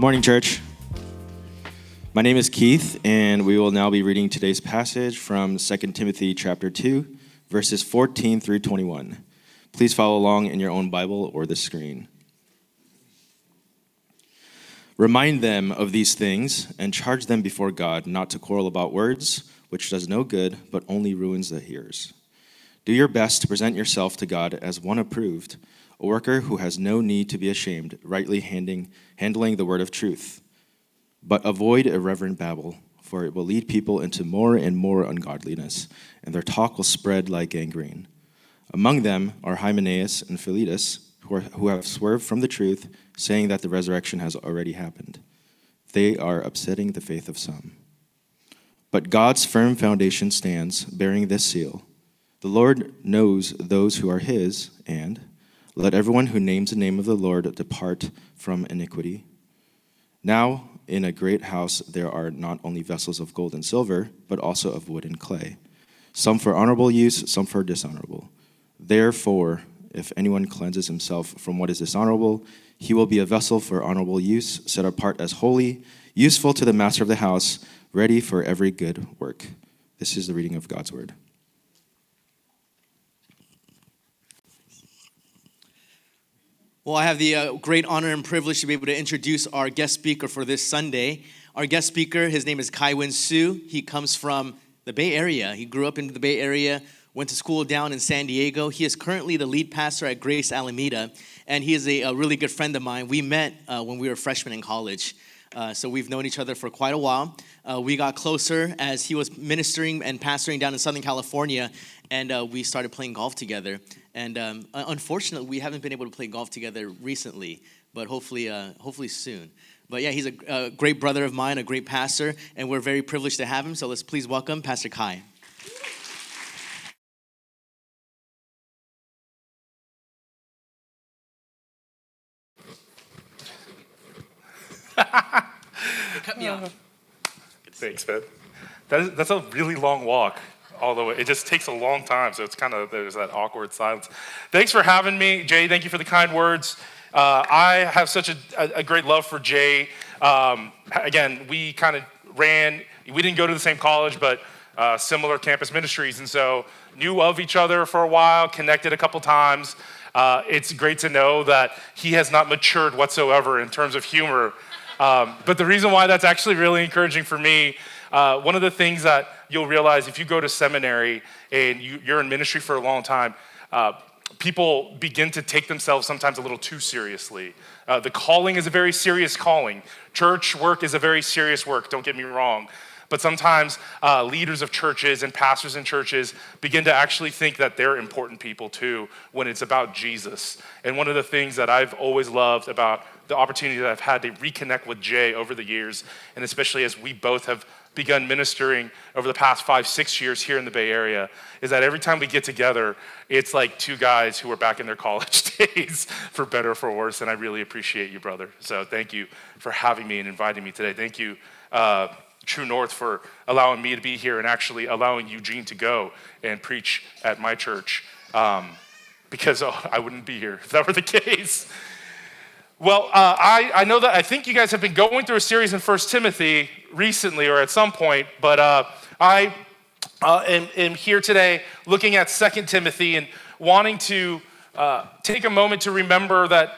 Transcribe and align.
Good 0.00 0.04
morning, 0.04 0.22
church. 0.22 0.62
My 2.14 2.22
name 2.22 2.38
is 2.38 2.48
Keith, 2.48 2.98
and 3.04 3.44
we 3.44 3.58
will 3.58 3.70
now 3.70 3.90
be 3.90 4.02
reading 4.02 4.30
today's 4.30 4.58
passage 4.58 5.18
from 5.18 5.58
2 5.58 5.76
Timothy 5.92 6.32
chapter 6.32 6.70
2, 6.70 7.18
verses 7.50 7.82
14 7.82 8.40
through 8.40 8.60
21. 8.60 9.22
Please 9.72 9.92
follow 9.92 10.16
along 10.16 10.46
in 10.46 10.58
your 10.58 10.70
own 10.70 10.88
Bible 10.88 11.30
or 11.34 11.44
the 11.44 11.54
screen. 11.54 12.08
Remind 14.96 15.42
them 15.42 15.70
of 15.70 15.92
these 15.92 16.14
things 16.14 16.72
and 16.78 16.94
charge 16.94 17.26
them 17.26 17.42
before 17.42 17.70
God 17.70 18.06
not 18.06 18.30
to 18.30 18.38
quarrel 18.38 18.66
about 18.66 18.94
words, 18.94 19.52
which 19.68 19.90
does 19.90 20.08
no 20.08 20.24
good, 20.24 20.56
but 20.70 20.82
only 20.88 21.12
ruins 21.12 21.50
the 21.50 21.60
hearers. 21.60 22.14
Do 22.86 22.94
your 22.94 23.06
best 23.06 23.42
to 23.42 23.48
present 23.48 23.76
yourself 23.76 24.16
to 24.16 24.24
God 24.24 24.54
as 24.54 24.80
one 24.80 24.98
approved 24.98 25.58
a 26.00 26.06
worker 26.06 26.40
who 26.40 26.56
has 26.56 26.78
no 26.78 27.00
need 27.00 27.28
to 27.28 27.38
be 27.38 27.50
ashamed, 27.50 27.98
rightly 28.02 28.40
handing, 28.40 28.90
handling 29.16 29.56
the 29.56 29.66
word 29.66 29.82
of 29.82 29.90
truth. 29.90 30.40
But 31.22 31.44
avoid 31.44 31.86
irreverent 31.86 32.38
babble, 32.38 32.78
for 33.02 33.24
it 33.24 33.34
will 33.34 33.44
lead 33.44 33.68
people 33.68 34.00
into 34.00 34.24
more 34.24 34.56
and 34.56 34.76
more 34.76 35.04
ungodliness, 35.04 35.88
and 36.24 36.34
their 36.34 36.42
talk 36.42 36.78
will 36.78 36.84
spread 36.84 37.28
like 37.28 37.50
gangrene. 37.50 38.08
Among 38.72 39.02
them 39.02 39.34
are 39.44 39.56
Hymenaeus 39.56 40.22
and 40.22 40.40
Philetus, 40.40 41.10
who, 41.20 41.34
are, 41.34 41.40
who 41.40 41.68
have 41.68 41.86
swerved 41.86 42.24
from 42.24 42.40
the 42.40 42.48
truth, 42.48 42.88
saying 43.16 43.48
that 43.48 43.60
the 43.60 43.68
resurrection 43.68 44.20
has 44.20 44.34
already 44.36 44.72
happened. 44.72 45.18
They 45.92 46.16
are 46.16 46.40
upsetting 46.40 46.92
the 46.92 47.00
faith 47.00 47.28
of 47.28 47.36
some. 47.36 47.72
But 48.90 49.10
God's 49.10 49.44
firm 49.44 49.76
foundation 49.76 50.30
stands, 50.30 50.84
bearing 50.84 51.28
this 51.28 51.44
seal 51.44 51.82
The 52.40 52.48
Lord 52.48 52.94
knows 53.04 53.50
those 53.58 53.98
who 53.98 54.08
are 54.08 54.20
his, 54.20 54.70
and 54.86 55.20
let 55.74 55.94
everyone 55.94 56.26
who 56.26 56.40
names 56.40 56.70
the 56.70 56.76
name 56.76 56.98
of 56.98 57.04
the 57.04 57.14
Lord 57.14 57.54
depart 57.54 58.10
from 58.34 58.66
iniquity. 58.66 59.24
Now, 60.22 60.68
in 60.86 61.04
a 61.04 61.12
great 61.12 61.42
house, 61.42 61.78
there 61.80 62.10
are 62.10 62.30
not 62.30 62.60
only 62.64 62.82
vessels 62.82 63.20
of 63.20 63.32
gold 63.32 63.54
and 63.54 63.64
silver, 63.64 64.10
but 64.28 64.38
also 64.38 64.72
of 64.72 64.88
wood 64.88 65.04
and 65.04 65.18
clay, 65.18 65.56
some 66.12 66.38
for 66.38 66.56
honorable 66.56 66.90
use, 66.90 67.30
some 67.30 67.46
for 67.46 67.62
dishonorable. 67.62 68.28
Therefore, 68.78 69.62
if 69.92 70.12
anyone 70.16 70.46
cleanses 70.46 70.88
himself 70.88 71.28
from 71.38 71.58
what 71.58 71.70
is 71.70 71.78
dishonorable, 71.78 72.44
he 72.76 72.94
will 72.94 73.06
be 73.06 73.18
a 73.18 73.26
vessel 73.26 73.60
for 73.60 73.82
honorable 73.82 74.18
use, 74.18 74.60
set 74.66 74.84
apart 74.84 75.20
as 75.20 75.32
holy, 75.32 75.82
useful 76.14 76.52
to 76.54 76.64
the 76.64 76.72
master 76.72 77.02
of 77.02 77.08
the 77.08 77.16
house, 77.16 77.58
ready 77.92 78.20
for 78.20 78.42
every 78.42 78.70
good 78.70 79.06
work. 79.20 79.46
This 79.98 80.16
is 80.16 80.26
the 80.26 80.34
reading 80.34 80.56
of 80.56 80.68
God's 80.68 80.92
word. 80.92 81.14
Well, 86.82 86.96
I 86.96 87.04
have 87.04 87.18
the 87.18 87.34
uh, 87.34 87.52
great 87.56 87.84
honor 87.84 88.08
and 88.08 88.24
privilege 88.24 88.62
to 88.62 88.66
be 88.66 88.72
able 88.72 88.86
to 88.86 88.98
introduce 88.98 89.46
our 89.48 89.68
guest 89.68 89.92
speaker 89.92 90.28
for 90.28 90.46
this 90.46 90.66
Sunday. 90.66 91.24
Our 91.54 91.66
guest 91.66 91.86
speaker, 91.86 92.30
his 92.30 92.46
name 92.46 92.58
is 92.58 92.70
Kaiwin 92.70 93.12
Su. 93.12 93.60
He 93.68 93.82
comes 93.82 94.16
from 94.16 94.54
the 94.86 94.94
Bay 94.94 95.12
Area. 95.12 95.54
He 95.54 95.66
grew 95.66 95.86
up 95.86 95.98
in 95.98 96.06
the 96.06 96.18
Bay 96.18 96.40
Area, 96.40 96.80
went 97.12 97.28
to 97.28 97.36
school 97.36 97.64
down 97.64 97.92
in 97.92 98.00
San 98.00 98.24
Diego. 98.24 98.70
He 98.70 98.86
is 98.86 98.96
currently 98.96 99.36
the 99.36 99.44
lead 99.44 99.70
pastor 99.70 100.06
at 100.06 100.20
Grace 100.20 100.52
Alameda, 100.52 101.12
and 101.46 101.62
he 101.62 101.74
is 101.74 101.86
a, 101.86 102.00
a 102.00 102.14
really 102.14 102.36
good 102.36 102.50
friend 102.50 102.74
of 102.74 102.80
mine. 102.80 103.08
We 103.08 103.20
met 103.20 103.52
uh, 103.68 103.84
when 103.84 103.98
we 103.98 104.08
were 104.08 104.16
freshmen 104.16 104.54
in 104.54 104.62
college. 104.62 105.16
Uh, 105.54 105.74
so 105.74 105.86
we've 105.86 106.08
known 106.08 106.24
each 106.24 106.38
other 106.38 106.54
for 106.54 106.70
quite 106.70 106.94
a 106.94 106.98
while. 106.98 107.36
Uh, 107.62 107.78
we 107.78 107.98
got 107.98 108.16
closer 108.16 108.74
as 108.78 109.04
he 109.04 109.14
was 109.14 109.36
ministering 109.36 110.02
and 110.02 110.18
pastoring 110.18 110.58
down 110.58 110.72
in 110.72 110.78
Southern 110.78 111.02
California, 111.02 111.70
and 112.10 112.32
uh, 112.32 112.46
we 112.50 112.62
started 112.62 112.90
playing 112.90 113.12
golf 113.12 113.34
together. 113.34 113.80
And 114.14 114.36
um, 114.38 114.66
unfortunately, 114.74 115.48
we 115.48 115.60
haven't 115.60 115.82
been 115.82 115.92
able 115.92 116.06
to 116.06 116.10
play 116.10 116.26
golf 116.26 116.50
together 116.50 116.88
recently, 116.88 117.62
but 117.94 118.08
hopefully, 118.08 118.48
uh, 118.48 118.72
hopefully 118.80 119.08
soon. 119.08 119.50
But 119.88 120.02
yeah, 120.02 120.10
he's 120.10 120.26
a, 120.26 120.32
a, 120.46 120.70
great 120.70 121.00
brother 121.00 121.24
of 121.24 121.32
mine, 121.32 121.58
a 121.58 121.62
great 121.62 121.86
pastor, 121.86 122.34
and 122.56 122.68
we're 122.68 122.80
very 122.80 123.02
privileged 123.02 123.38
to 123.38 123.46
have 123.46 123.64
him. 123.64 123.74
So 123.74 123.86
let's 123.86 124.02
please 124.02 124.26
welcome 124.26 124.62
Pastor 124.62 124.88
Kai. 124.88 125.22
Cut 136.22 136.38
me 136.38 136.48
off. 136.48 136.74
Thanks, 137.72 138.06
man. 138.06 138.22
That 138.88 139.00
is, 139.00 139.10
that's 139.12 139.30
a 139.30 139.38
really 139.52 139.76
long 139.76 140.04
walk 140.04 140.38
all 140.80 140.94
the 140.94 141.04
way. 141.04 141.14
It 141.16 141.26
just 141.26 141.46
takes 141.46 141.66
a 141.66 141.72
long 141.72 142.04
time, 142.04 142.32
so 142.32 142.44
it's 142.44 142.54
kind 142.54 142.74
of 142.74 142.90
there's 142.90 143.14
that 143.14 143.32
awkward 143.32 143.72
silence. 143.72 144.08
Thanks 144.50 144.72
for 144.72 144.82
having 144.82 145.18
me, 145.18 145.44
Jay. 145.44 145.68
Thank 145.68 145.84
you 145.84 145.90
for 145.90 145.98
the 145.98 146.04
kind 146.04 146.32
words. 146.34 146.76
Uh, 147.12 147.44
I 147.50 147.90
have 147.90 148.08
such 148.08 148.28
a, 148.28 148.36
a, 148.76 148.84
great 148.84 149.04
love 149.04 149.26
for 149.26 149.40
Jay. 149.40 149.88
Um, 150.22 150.72
again, 150.92 151.44
we 151.48 151.72
kind 151.72 151.96
of 151.96 152.04
ran. 152.36 152.82
We 153.12 153.20
didn't 153.20 153.36
go 153.36 153.48
to 153.48 153.52
the 153.52 153.58
same 153.58 153.78
college, 153.78 154.20
but 154.20 154.40
uh, 154.78 154.96
similar 154.96 155.36
campus 155.36 155.72
ministries, 155.72 156.20
and 156.20 156.28
so 156.28 156.64
knew 156.96 157.20
of 157.20 157.40
each 157.40 157.56
other 157.56 157.84
for 157.84 158.02
a 158.02 158.08
while, 158.08 158.48
connected 158.48 158.92
a 158.92 158.96
couple 158.96 159.18
times. 159.20 159.74
Uh, 160.14 160.42
it's 160.48 160.72
great 160.72 160.98
to 160.98 161.08
know 161.08 161.42
that 161.44 161.72
he 161.94 162.12
has 162.12 162.30
not 162.30 162.48
matured 162.48 162.94
whatsoever 162.94 163.60
in 163.60 163.68
terms 163.68 163.94
of 163.94 164.04
humor. 164.04 164.52
Um, 164.98 165.34
but 165.46 165.56
the 165.56 165.66
reason 165.66 165.92
why 165.92 166.06
that's 166.06 166.24
actually 166.24 166.56
really 166.56 166.84
encouraging 166.84 167.24
for 167.24 167.38
me 167.38 167.76
uh, 168.12 168.40
one 168.40 168.54
of 168.54 168.62
the 168.62 168.70
things 168.70 169.02
that 169.02 169.28
you'll 169.48 169.66
realize 169.66 170.08
if 170.08 170.18
you 170.18 170.24
go 170.24 170.40
to 170.40 170.48
seminary 170.48 171.22
and 171.52 171.80
you, 171.80 172.00
are 172.08 172.20
in 172.20 172.28
ministry 172.28 172.60
for 172.60 172.76
a 172.76 172.80
long 172.80 173.02
time, 173.02 173.34
uh, 173.72 173.92
people 174.38 174.96
begin 175.00 175.30
to 175.30 175.42
take 175.42 175.68
themselves 175.68 176.06
sometimes 176.06 176.38
a 176.38 176.40
little 176.40 176.58
too 176.58 176.80
seriously. 176.80 177.54
Uh, 177.88 178.00
the 178.00 178.10
calling 178.10 178.56
is 178.56 178.66
a 178.66 178.70
very 178.70 178.92
serious 178.92 179.36
calling. 179.36 179.82
Church 180.12 180.56
work 180.56 180.82
is 180.82 180.94
a 180.94 180.98
very 180.98 181.22
serious 181.22 181.66
work, 181.66 181.90
don't 181.90 182.04
get 182.04 182.16
me 182.16 182.22
wrong. 182.22 182.68
But 183.08 183.20
sometimes 183.20 183.76
uh, 184.04 184.24
leaders 184.24 184.62
of 184.62 184.70
churches 184.70 185.24
and 185.24 185.34
pastors 185.34 185.74
in 185.74 185.82
churches 185.82 186.32
begin 186.60 186.84
to 186.84 186.94
actually 186.94 187.30
think 187.30 187.56
that 187.56 187.76
they're 187.76 187.96
important 187.96 188.38
people 188.38 188.70
too 188.70 189.08
when 189.32 189.48
it's 189.48 189.62
about 189.62 189.94
Jesus. 189.94 190.58
And 190.84 190.96
one 190.96 191.08
of 191.08 191.16
the 191.16 191.22
things 191.24 191.56
that 191.56 191.68
I've 191.68 191.92
always 191.94 192.28
loved 192.28 192.68
about 192.68 193.02
the 193.26 193.36
opportunity 193.36 193.80
that 193.80 193.90
I've 193.90 194.00
had 194.00 194.22
to 194.22 194.30
reconnect 194.32 194.86
with 194.86 195.00
Jay 195.00 195.34
over 195.34 195.56
the 195.56 195.64
years, 195.64 196.04
and 196.36 196.44
especially 196.44 196.84
as 196.84 196.96
we 196.96 197.12
both 197.12 197.46
have 197.46 197.66
begun 198.00 198.26
ministering 198.26 198.90
over 199.14 199.28
the 199.28 199.34
past 199.34 199.62
five, 199.62 199.86
six 199.86 200.22
years 200.22 200.40
here 200.40 200.56
in 200.56 200.64
the 200.64 200.70
Bay 200.70 200.90
Area 200.90 201.28
is 201.60 201.68
that 201.68 201.82
every 201.82 201.98
time 201.98 202.18
we 202.18 202.26
get 202.26 202.42
together, 202.42 202.96
it's 203.28 203.52
like 203.52 203.78
two 203.78 203.94
guys 203.94 204.38
who 204.38 204.50
are 204.50 204.56
back 204.56 204.80
in 204.80 204.86
their 204.86 204.96
college 205.08 205.54
days, 205.58 206.06
for 206.32 206.46
better 206.46 206.70
or 206.70 206.74
for 206.74 206.90
worse. 206.90 207.20
And 207.20 207.28
I 207.28 207.34
really 207.34 207.60
appreciate 207.60 208.10
you, 208.10 208.18
brother. 208.18 208.48
So 208.58 208.86
thank 208.86 209.12
you 209.12 209.26
for 209.58 209.70
having 209.70 210.08
me 210.08 210.18
and 210.18 210.26
inviting 210.26 210.64
me 210.64 210.72
today. 210.72 210.94
Thank 210.94 211.18
you, 211.18 211.36
uh, 211.72 212.08
True 212.46 212.64
North, 212.64 212.90
for 212.90 213.20
allowing 213.46 213.82
me 213.82 213.94
to 213.94 214.00
be 214.00 214.16
here 214.16 214.38
and 214.38 214.48
actually 214.48 214.86
allowing 214.86 215.28
Eugene 215.28 215.66
to 215.66 215.74
go 215.74 216.12
and 216.42 216.62
preach 216.62 217.04
at 217.22 217.38
my 217.38 217.54
church. 217.54 218.02
Um, 218.32 218.70
because 219.28 219.62
oh, 219.62 219.76
I 219.92 219.98
wouldn't 219.98 220.24
be 220.24 220.38
here 220.38 220.54
if 220.54 220.70
that 220.70 220.86
were 220.86 220.94
the 220.94 221.02
case. 221.20 221.70
Well, 222.82 223.10
uh, 223.12 223.36
I, 223.38 223.70
I 223.74 223.84
know 223.84 224.00
that 224.00 224.14
I 224.14 224.22
think 224.22 224.46
you 224.46 224.54
guys 224.54 224.70
have 224.70 224.80
been 224.80 224.94
going 224.94 225.26
through 225.26 225.36
a 225.36 225.40
series 225.40 225.74
in 225.74 225.80
First 225.80 226.08
Timothy 226.08 226.70
recently 226.94 227.46
or 227.46 227.58
at 227.58 227.68
some 227.68 227.92
point, 227.92 228.26
but 228.40 228.58
uh, 228.58 228.84
I 229.20 229.54
uh, 230.22 230.42
am, 230.48 230.66
am, 230.74 230.94
here 230.94 231.20
today 231.20 231.60
looking 231.86 232.16
at 232.16 232.30
Second 232.30 232.68
Timothy 232.68 233.16
and 233.16 233.28
wanting 233.58 233.98
to 233.98 234.40
uh, 234.74 235.04
take 235.22 235.44
a 235.44 235.50
moment 235.50 235.82
to 235.82 235.90
remember 235.90 236.48
that 236.48 236.72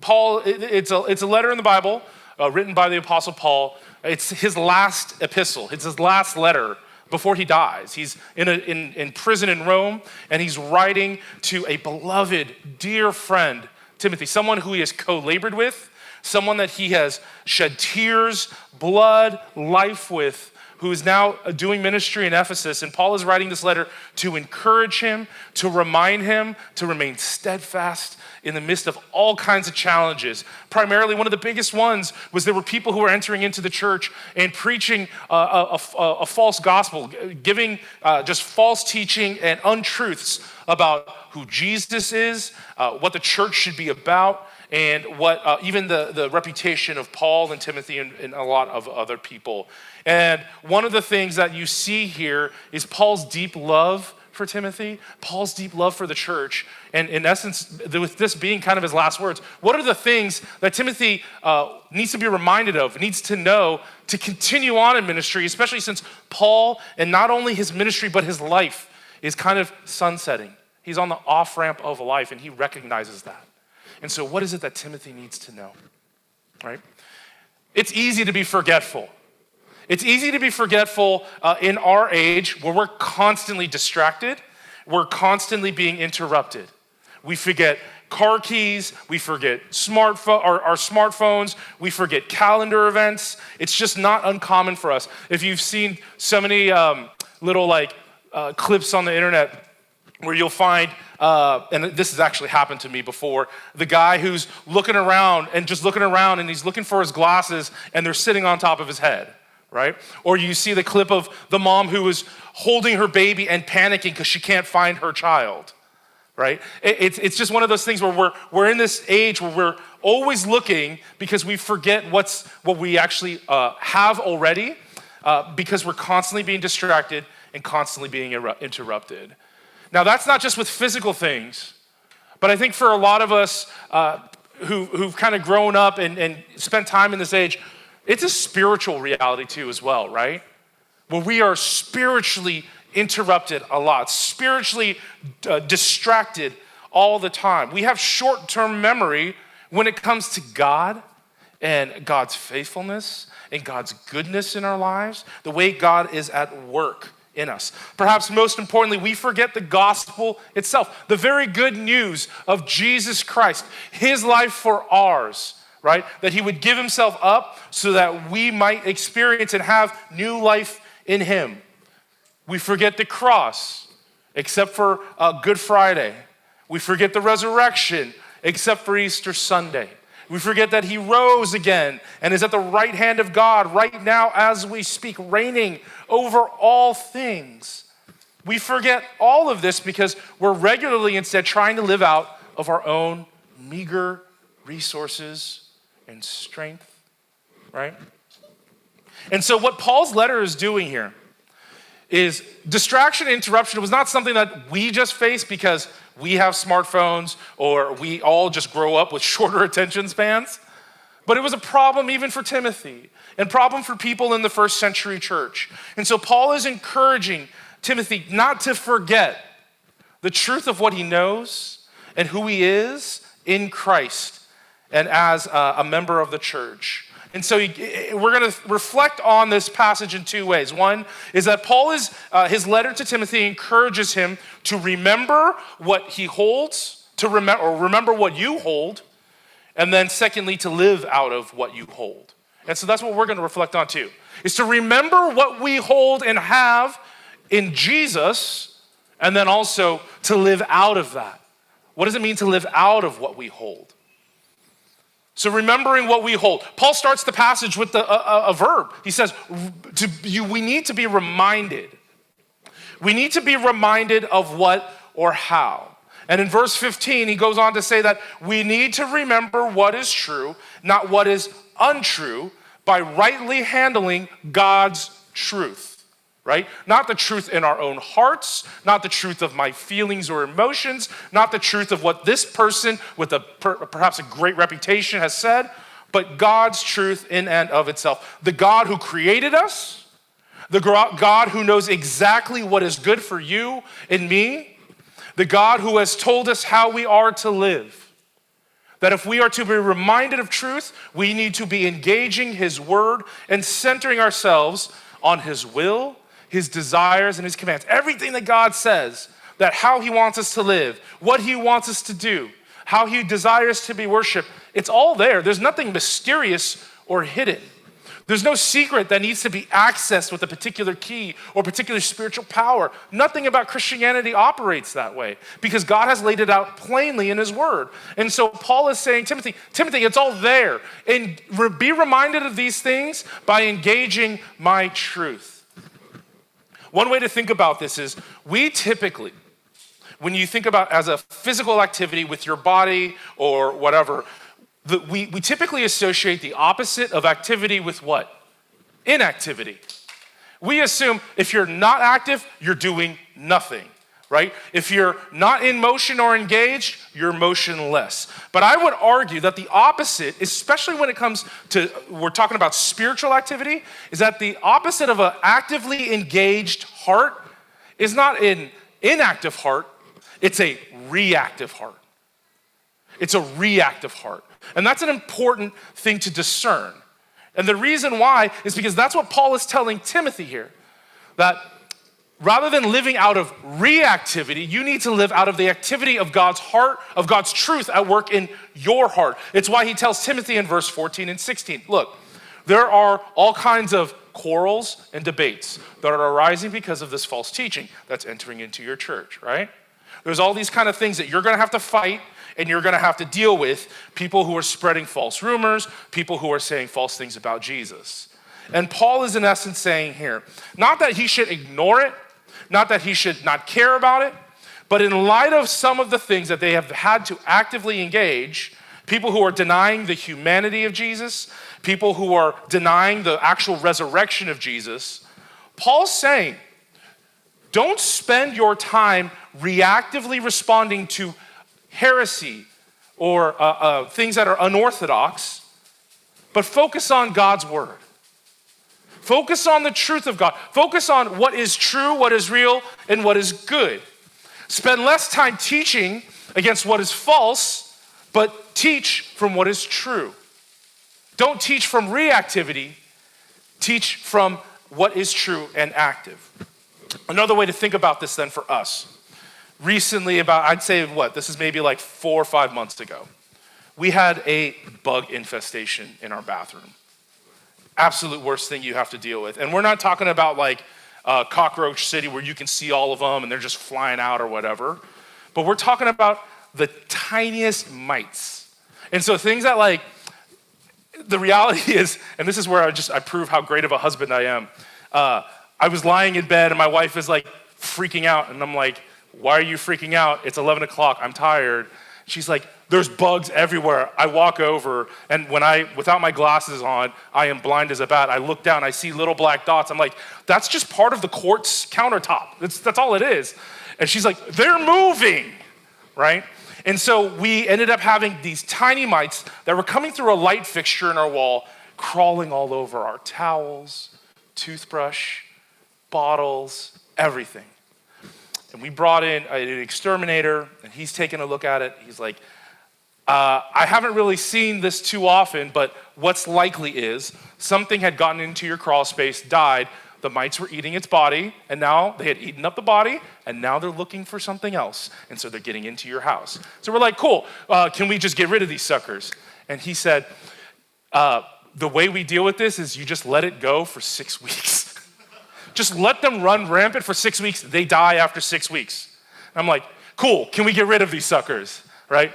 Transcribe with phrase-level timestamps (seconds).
[0.00, 2.00] Paul, it, it's, a, it's a letter in the Bible
[2.40, 3.76] uh, written by the Apostle Paul.
[4.02, 6.78] It's his last epistle, it's his last letter
[7.10, 7.92] before he dies.
[7.92, 13.12] He's in, a, in, in prison in Rome, and he's writing to a beloved, dear
[13.12, 13.68] friend
[14.02, 15.88] Timothy, someone who he has co labored with,
[16.22, 20.51] someone that he has shed tears, blood, life with,
[20.82, 22.82] who is now doing ministry in Ephesus.
[22.82, 23.86] And Paul is writing this letter
[24.16, 29.68] to encourage him, to remind him to remain steadfast in the midst of all kinds
[29.68, 30.44] of challenges.
[30.70, 33.70] Primarily, one of the biggest ones was there were people who were entering into the
[33.70, 37.08] church and preaching a, a, a, a false gospel,
[37.44, 43.54] giving uh, just false teaching and untruths about who Jesus is, uh, what the church
[43.54, 48.12] should be about, and what uh, even the, the reputation of Paul and Timothy and,
[48.14, 49.68] and, a lot of other people.
[50.06, 54.98] And one of the things that you see here is Paul's deep love for Timothy,
[55.20, 58.94] Paul's deep love for the church, and in essence, with this being kind of his
[58.94, 63.20] last words, what are the things that Timothy uh, needs to be reminded of, needs
[63.22, 68.08] to know to continue on in ministry, especially since Paul, and not only his ministry,
[68.08, 68.88] but his life
[69.20, 70.56] is kind of sunsetting.
[70.82, 73.44] He's on the off ramp of life, and he recognizes that.
[74.02, 75.70] And so, what is it that Timothy needs to know?
[76.62, 76.80] Right?
[77.74, 79.08] It's easy to be forgetful.
[79.88, 84.38] It's easy to be forgetful uh, in our age where we're constantly distracted,
[84.86, 86.66] we're constantly being interrupted.
[87.22, 87.78] We forget
[88.08, 93.36] car keys, we forget smartphone, our, our smartphones, we forget calendar events.
[93.58, 95.08] It's just not uncommon for us.
[95.30, 97.08] If you've seen so many um,
[97.40, 97.94] little like
[98.32, 99.71] uh, clips on the internet
[100.22, 104.46] where you'll find, uh, and this has actually happened to me before, the guy who's
[104.66, 108.44] looking around and just looking around and he's looking for his glasses and they're sitting
[108.44, 109.32] on top of his head,
[109.70, 109.96] right?
[110.22, 112.24] Or you see the clip of the mom who is
[112.54, 115.72] holding her baby and panicking because she can't find her child,
[116.36, 116.62] right?
[116.82, 119.76] It's, it's just one of those things where we're, we're in this age where we're
[120.02, 124.76] always looking because we forget what's, what we actually uh, have already
[125.24, 127.24] uh, because we're constantly being distracted
[127.54, 129.34] and constantly being interrupted.
[129.92, 131.74] Now, that's not just with physical things,
[132.40, 134.20] but I think for a lot of us uh,
[134.60, 137.58] who, who've kind of grown up and, and spent time in this age,
[138.06, 140.42] it's a spiritual reality too, as well, right?
[141.08, 144.98] Where we are spiritually interrupted a lot, spiritually
[145.48, 146.54] uh, distracted
[146.90, 147.70] all the time.
[147.70, 149.36] We have short term memory
[149.70, 151.02] when it comes to God
[151.60, 157.10] and God's faithfulness and God's goodness in our lives, the way God is at work
[157.34, 157.72] in us.
[157.96, 163.64] Perhaps most importantly, we forget the gospel itself, the very good news of Jesus Christ,
[163.90, 166.04] his life for ours, right?
[166.20, 170.80] That he would give himself up so that we might experience and have new life
[171.06, 171.62] in him.
[172.46, 173.88] We forget the cross,
[174.34, 176.14] except for uh, Good Friday.
[176.68, 179.88] We forget the resurrection, except for Easter Sunday.
[180.32, 184.02] We forget that he rose again and is at the right hand of God right
[184.02, 187.84] now as we speak, reigning over all things.
[188.46, 192.82] We forget all of this because we're regularly instead trying to live out of our
[192.86, 193.26] own
[193.60, 194.22] meager
[194.64, 195.68] resources
[196.08, 196.98] and strength,
[197.70, 197.92] right?
[199.30, 201.12] And so, what Paul's letter is doing here
[202.12, 205.88] is distraction interruption was not something that we just face because
[206.20, 210.60] we have smartphones or we all just grow up with shorter attention spans.
[211.26, 214.78] But it was a problem even for Timothy and problem for people in the first
[214.78, 215.70] century church.
[215.96, 217.48] And so Paul is encouraging
[217.80, 219.44] Timothy not to forget
[220.20, 221.86] the truth of what he knows
[222.16, 224.40] and who he is in Christ
[224.90, 227.08] and as a member of the church.
[227.34, 230.72] And so we're going to reflect on this passage in two ways.
[230.72, 236.10] One is that Paul is, uh, his letter to Timothy encourages him to remember what
[236.10, 239.00] he holds, to remember, or remember what you hold,
[239.76, 242.34] and then secondly, to live out of what you hold.
[242.68, 244.10] And so that's what we're going to reflect on too,
[244.44, 246.98] is to remember what we hold and have
[247.48, 248.80] in Jesus,
[249.20, 251.40] and then also to live out of that.
[251.94, 253.94] What does it mean to live out of what we hold?
[255.34, 256.62] So, remembering what we hold.
[256.76, 258.92] Paul starts the passage with the, a, a, verb.
[259.02, 259.32] He says,
[259.94, 261.90] to, you, We need to be reminded.
[263.00, 265.96] We need to be reminded of what or how.
[266.28, 269.94] And in verse 15, he goes on to say that we need to remember what
[269.94, 271.48] is true, not what is
[271.80, 272.52] untrue,
[272.84, 275.91] by rightly handling God's truth
[276.44, 276.66] right?
[276.86, 281.08] Not the truth in our own hearts, not the truth of my feelings or emotions,
[281.30, 285.70] not the truth of what this person with a perhaps a great reputation has said,
[286.10, 288.38] but God's truth in and of itself.
[288.42, 290.06] The God who created us,
[290.68, 294.76] the God who knows exactly what is good for you and me,
[295.36, 298.12] the God who has told us how we are to live.
[299.00, 302.80] That if we are to be reminded of truth, we need to be engaging His
[302.80, 306.16] word and centering ourselves on His will
[306.52, 307.86] his desires and his commands.
[307.88, 312.02] Everything that God says, that how he wants us to live, what he wants us
[312.02, 312.50] to do,
[312.84, 315.40] how he desires to be worshiped, it's all there.
[315.40, 317.58] There's nothing mysterious or hidden.
[318.26, 322.44] There's no secret that needs to be accessed with a particular key or particular spiritual
[322.44, 322.92] power.
[323.10, 327.50] Nothing about Christianity operates that way because God has laid it out plainly in His
[327.50, 327.88] Word.
[328.18, 330.82] And so Paul is saying, Timothy, Timothy, it's all there.
[331.06, 331.40] And
[331.78, 335.61] be reminded of these things by engaging my truth.
[336.92, 339.32] One way to think about this is we typically,
[340.20, 344.24] when you think about as a physical activity with your body or whatever,
[344.84, 348.30] the, we, we typically associate the opposite of activity with what?
[349.06, 349.78] Inactivity.
[350.60, 353.88] We assume if you're not active, you're doing nothing,
[354.32, 354.54] right?
[354.72, 358.28] If you're not in motion or engaged, you're motionless.
[358.50, 362.74] But I would argue that the opposite, especially when it comes to, we're talking about
[362.74, 367.34] spiritual activity, is that the opposite of an actively engaged heart
[367.98, 368.70] is not an
[369.02, 369.86] inactive heart,
[370.40, 370.78] it's a
[371.10, 372.00] reactive heart.
[373.20, 374.44] It's a reactive heart.
[374.74, 376.94] And that's an important thing to discern.
[377.54, 380.70] And the reason why is because that's what Paul is telling Timothy here
[381.36, 381.58] that
[382.42, 386.32] rather than living out of reactivity, you need to live out of the activity of
[386.32, 389.38] God's heart, of God's truth at work in your heart.
[389.54, 392.16] It's why he tells Timothy in verse 14 and 16 look,
[392.66, 397.50] there are all kinds of quarrels and debates that are arising because of this false
[397.50, 399.68] teaching that's entering into your church, right?
[400.24, 402.20] There's all these kind of things that you're to have to fight
[402.56, 406.52] and you're to have to deal with people who are spreading false rumors, people who
[406.52, 408.28] are saying false things about Jesus.
[408.72, 410.42] And Paul is in essence saying here,
[410.76, 412.14] not that he should ignore it,
[412.70, 414.34] not that he should not care about it,
[414.88, 418.74] but in light of some of the things that they have had to actively engage,
[419.06, 421.48] people who are denying the humanity of Jesus,
[421.82, 425.24] people who are denying the actual resurrection of Jesus,
[425.76, 426.56] Paul's saying,
[427.72, 431.34] don't spend your time reactively responding to
[431.88, 432.66] heresy
[433.16, 435.62] or uh, uh, things that are unorthodox,
[436.52, 437.96] but focus on God's word.
[439.22, 440.54] Focus on the truth of God.
[440.72, 444.02] Focus on what is true, what is real, and what is good.
[444.68, 446.22] Spend less time teaching
[446.54, 447.98] against what is false,
[448.32, 450.34] but teach from what is true.
[451.36, 452.92] Don't teach from reactivity,
[453.80, 454.58] teach from
[454.90, 456.50] what is true and active.
[457.28, 459.06] Another way to think about this then for us
[459.82, 463.26] recently, about, I'd say what, this is maybe like four or five months ago,
[463.96, 466.94] we had a bug infestation in our bathroom.
[467.96, 469.58] Absolute worst thing you have to deal with.
[469.58, 470.82] And we're not talking about like
[471.24, 474.40] uh, Cockroach City where you can see all of them and they're just flying out
[474.40, 474.98] or whatever,
[475.54, 476.40] but we're talking about
[476.74, 478.74] the tiniest mites.
[479.12, 480.00] And so things that like,
[481.26, 483.98] the reality is, and this is where I just I prove how great of a
[483.98, 484.68] husband I am.
[485.12, 485.42] Uh,
[485.78, 487.46] I was lying in bed and my wife is like
[487.78, 489.00] freaking out, and I'm like,
[489.32, 490.40] why are you freaking out?
[490.44, 491.18] It's 11 o'clock.
[491.20, 491.86] I'm tired.
[492.26, 494.10] She's like, There's bugs everywhere.
[494.18, 498.06] I walk over, and when I, without my glasses on, I am blind as a
[498.06, 498.28] bat.
[498.28, 499.90] I look down, I see little black dots.
[499.90, 502.48] I'm like, That's just part of the quartz countertop.
[502.60, 503.54] That's, that's all it is.
[503.98, 505.52] And she's like, They're moving,
[506.16, 506.44] right?
[506.84, 510.66] And so we ended up having these tiny mites that were coming through a light
[510.66, 511.64] fixture in our wall,
[511.96, 514.10] crawling all over our towels,
[514.54, 515.44] toothbrush,
[516.10, 517.64] bottles, everything.
[518.74, 521.96] And we brought in an exterminator, and he's taking a look at it.
[522.04, 522.36] He's like,
[523.28, 528.40] uh, I haven't really seen this too often, but what's likely is something had gotten
[528.40, 529.88] into your crawl space, died,
[530.22, 533.60] the mites were eating its body, and now they had eaten up the body, and
[533.60, 535.10] now they're looking for something else.
[535.30, 536.58] And so they're getting into your house.
[536.80, 539.32] So we're like, cool, uh, can we just get rid of these suckers?
[539.68, 540.26] And he said,
[541.12, 541.42] uh,
[541.74, 544.94] the way we deal with this is you just let it go for six weeks.
[545.74, 547.62] Just let them run rampant for six weeks.
[547.62, 549.16] They die after six weeks.
[549.54, 549.82] I'm like,
[550.16, 552.32] cool, can we get rid of these suckers, right?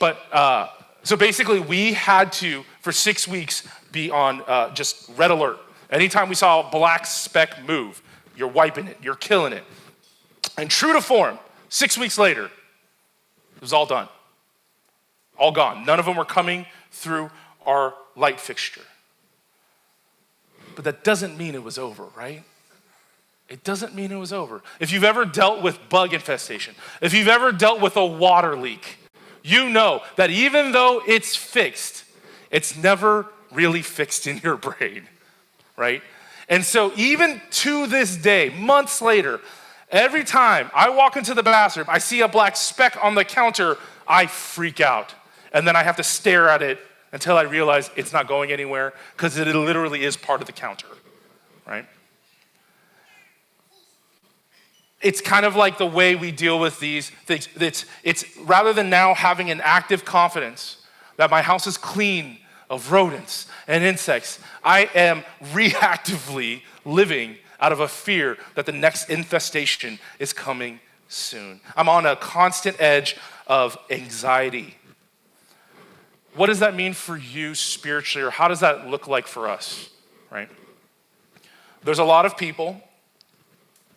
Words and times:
But 0.00 0.18
uh, 0.32 0.68
so 1.04 1.16
basically, 1.16 1.60
we 1.60 1.92
had 1.92 2.32
to, 2.32 2.64
for 2.80 2.90
six 2.90 3.28
weeks, 3.28 3.68
be 3.92 4.10
on 4.10 4.42
uh, 4.48 4.74
just 4.74 5.08
red 5.16 5.30
alert. 5.30 5.58
Anytime 5.90 6.28
we 6.28 6.34
saw 6.34 6.66
a 6.66 6.70
black 6.70 7.06
speck 7.06 7.64
move, 7.64 8.02
you're 8.36 8.48
wiping 8.48 8.88
it, 8.88 8.96
you're 9.00 9.14
killing 9.14 9.52
it. 9.52 9.62
And 10.58 10.68
true 10.68 10.94
to 10.94 11.00
form, 11.00 11.38
six 11.68 11.96
weeks 11.96 12.18
later, 12.18 12.46
it 12.46 13.60
was 13.60 13.72
all 13.72 13.86
done. 13.86 14.08
All 15.38 15.52
gone. 15.52 15.86
None 15.86 16.00
of 16.00 16.06
them 16.06 16.16
were 16.16 16.24
coming 16.24 16.66
through 16.90 17.30
our 17.64 17.94
light 18.16 18.40
fixture. 18.40 18.82
But 20.74 20.84
that 20.84 21.04
doesn't 21.04 21.36
mean 21.36 21.54
it 21.54 21.62
was 21.62 21.78
over, 21.78 22.06
right? 22.16 22.42
it 23.50 23.64
doesn't 23.64 23.96
mean 23.96 24.12
it 24.12 24.16
was 24.16 24.32
over. 24.32 24.62
If 24.78 24.92
you've 24.92 25.04
ever 25.04 25.24
dealt 25.24 25.60
with 25.60 25.76
bug 25.88 26.14
infestation, 26.14 26.76
if 27.02 27.12
you've 27.12 27.26
ever 27.26 27.50
dealt 27.50 27.80
with 27.80 27.96
a 27.96 28.06
water 28.06 28.56
leak, 28.56 28.99
you 29.42 29.68
know 29.70 30.02
that 30.16 30.30
even 30.30 30.72
though 30.72 31.02
it's 31.06 31.36
fixed, 31.36 32.04
it's 32.50 32.76
never 32.76 33.26
really 33.52 33.82
fixed 33.82 34.26
in 34.26 34.38
your 34.38 34.56
brain, 34.68 35.08
right? 35.76 36.02
And 36.48 36.64
so, 36.64 36.92
even 36.96 37.40
to 37.50 37.86
this 37.86 38.16
day, 38.16 38.50
months 38.50 39.00
later, 39.00 39.40
every 39.90 40.24
time 40.24 40.70
I 40.74 40.90
walk 40.90 41.16
into 41.16 41.32
the 41.32 41.44
bathroom, 41.44 41.86
I 41.88 41.98
see 41.98 42.22
a 42.22 42.28
black 42.28 42.56
speck 42.56 42.98
on 43.02 43.14
the 43.14 43.24
counter, 43.24 43.76
I 44.06 44.26
freak 44.26 44.80
out. 44.80 45.14
And 45.52 45.66
then 45.66 45.76
I 45.76 45.82
have 45.82 45.96
to 45.96 46.02
stare 46.02 46.48
at 46.48 46.62
it 46.62 46.78
until 47.12 47.36
I 47.36 47.42
realize 47.42 47.90
it's 47.96 48.12
not 48.12 48.28
going 48.28 48.52
anywhere 48.52 48.92
because 49.16 49.36
it 49.36 49.46
literally 49.46 50.04
is 50.04 50.16
part 50.16 50.40
of 50.40 50.46
the 50.46 50.52
counter, 50.52 50.86
right? 51.66 51.86
It's 55.00 55.20
kind 55.20 55.46
of 55.46 55.56
like 55.56 55.78
the 55.78 55.86
way 55.86 56.14
we 56.14 56.30
deal 56.30 56.58
with 56.58 56.78
these 56.80 57.10
things. 57.10 57.48
It's, 57.58 57.86
it's 58.02 58.24
rather 58.38 58.72
than 58.72 58.90
now 58.90 59.14
having 59.14 59.50
an 59.50 59.60
active 59.62 60.04
confidence 60.04 60.78
that 61.16 61.30
my 61.30 61.42
house 61.42 61.66
is 61.66 61.76
clean 61.76 62.38
of 62.68 62.92
rodents 62.92 63.46
and 63.66 63.82
insects, 63.82 64.38
I 64.62 64.88
am 64.94 65.24
reactively 65.52 66.62
living 66.84 67.36
out 67.60 67.72
of 67.72 67.80
a 67.80 67.88
fear 67.88 68.38
that 68.54 68.66
the 68.66 68.72
next 68.72 69.10
infestation 69.10 69.98
is 70.18 70.32
coming 70.32 70.80
soon. 71.08 71.60
I'm 71.76 71.88
on 71.88 72.06
a 72.06 72.16
constant 72.16 72.80
edge 72.80 73.16
of 73.46 73.76
anxiety. 73.90 74.76
What 76.34 76.46
does 76.46 76.60
that 76.60 76.74
mean 76.74 76.94
for 76.94 77.16
you 77.16 77.54
spiritually, 77.54 78.26
or 78.26 78.30
how 78.30 78.48
does 78.48 78.60
that 78.60 78.86
look 78.86 79.08
like 79.08 79.26
for 79.26 79.48
us, 79.48 79.90
right? 80.30 80.48
There's 81.82 81.98
a 81.98 82.04
lot 82.04 82.24
of 82.24 82.36
people 82.36 82.80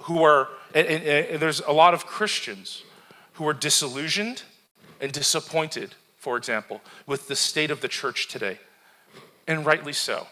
who 0.03 0.23
are 0.23 0.49
and, 0.73 0.87
and, 0.87 1.03
and 1.03 1.39
there's 1.39 1.61
a 1.61 1.71
lot 1.71 1.93
of 1.93 2.05
Christians 2.05 2.83
who 3.33 3.47
are 3.47 3.53
disillusioned 3.53 4.43
and 5.01 5.11
disappointed, 5.11 5.95
for 6.17 6.37
example, 6.37 6.81
with 7.05 7.27
the 7.27 7.35
state 7.35 7.71
of 7.71 7.81
the 7.81 7.87
church 7.87 8.27
today, 8.27 8.59
and 9.47 9.65
rightly 9.65 9.93
so. 9.93 10.27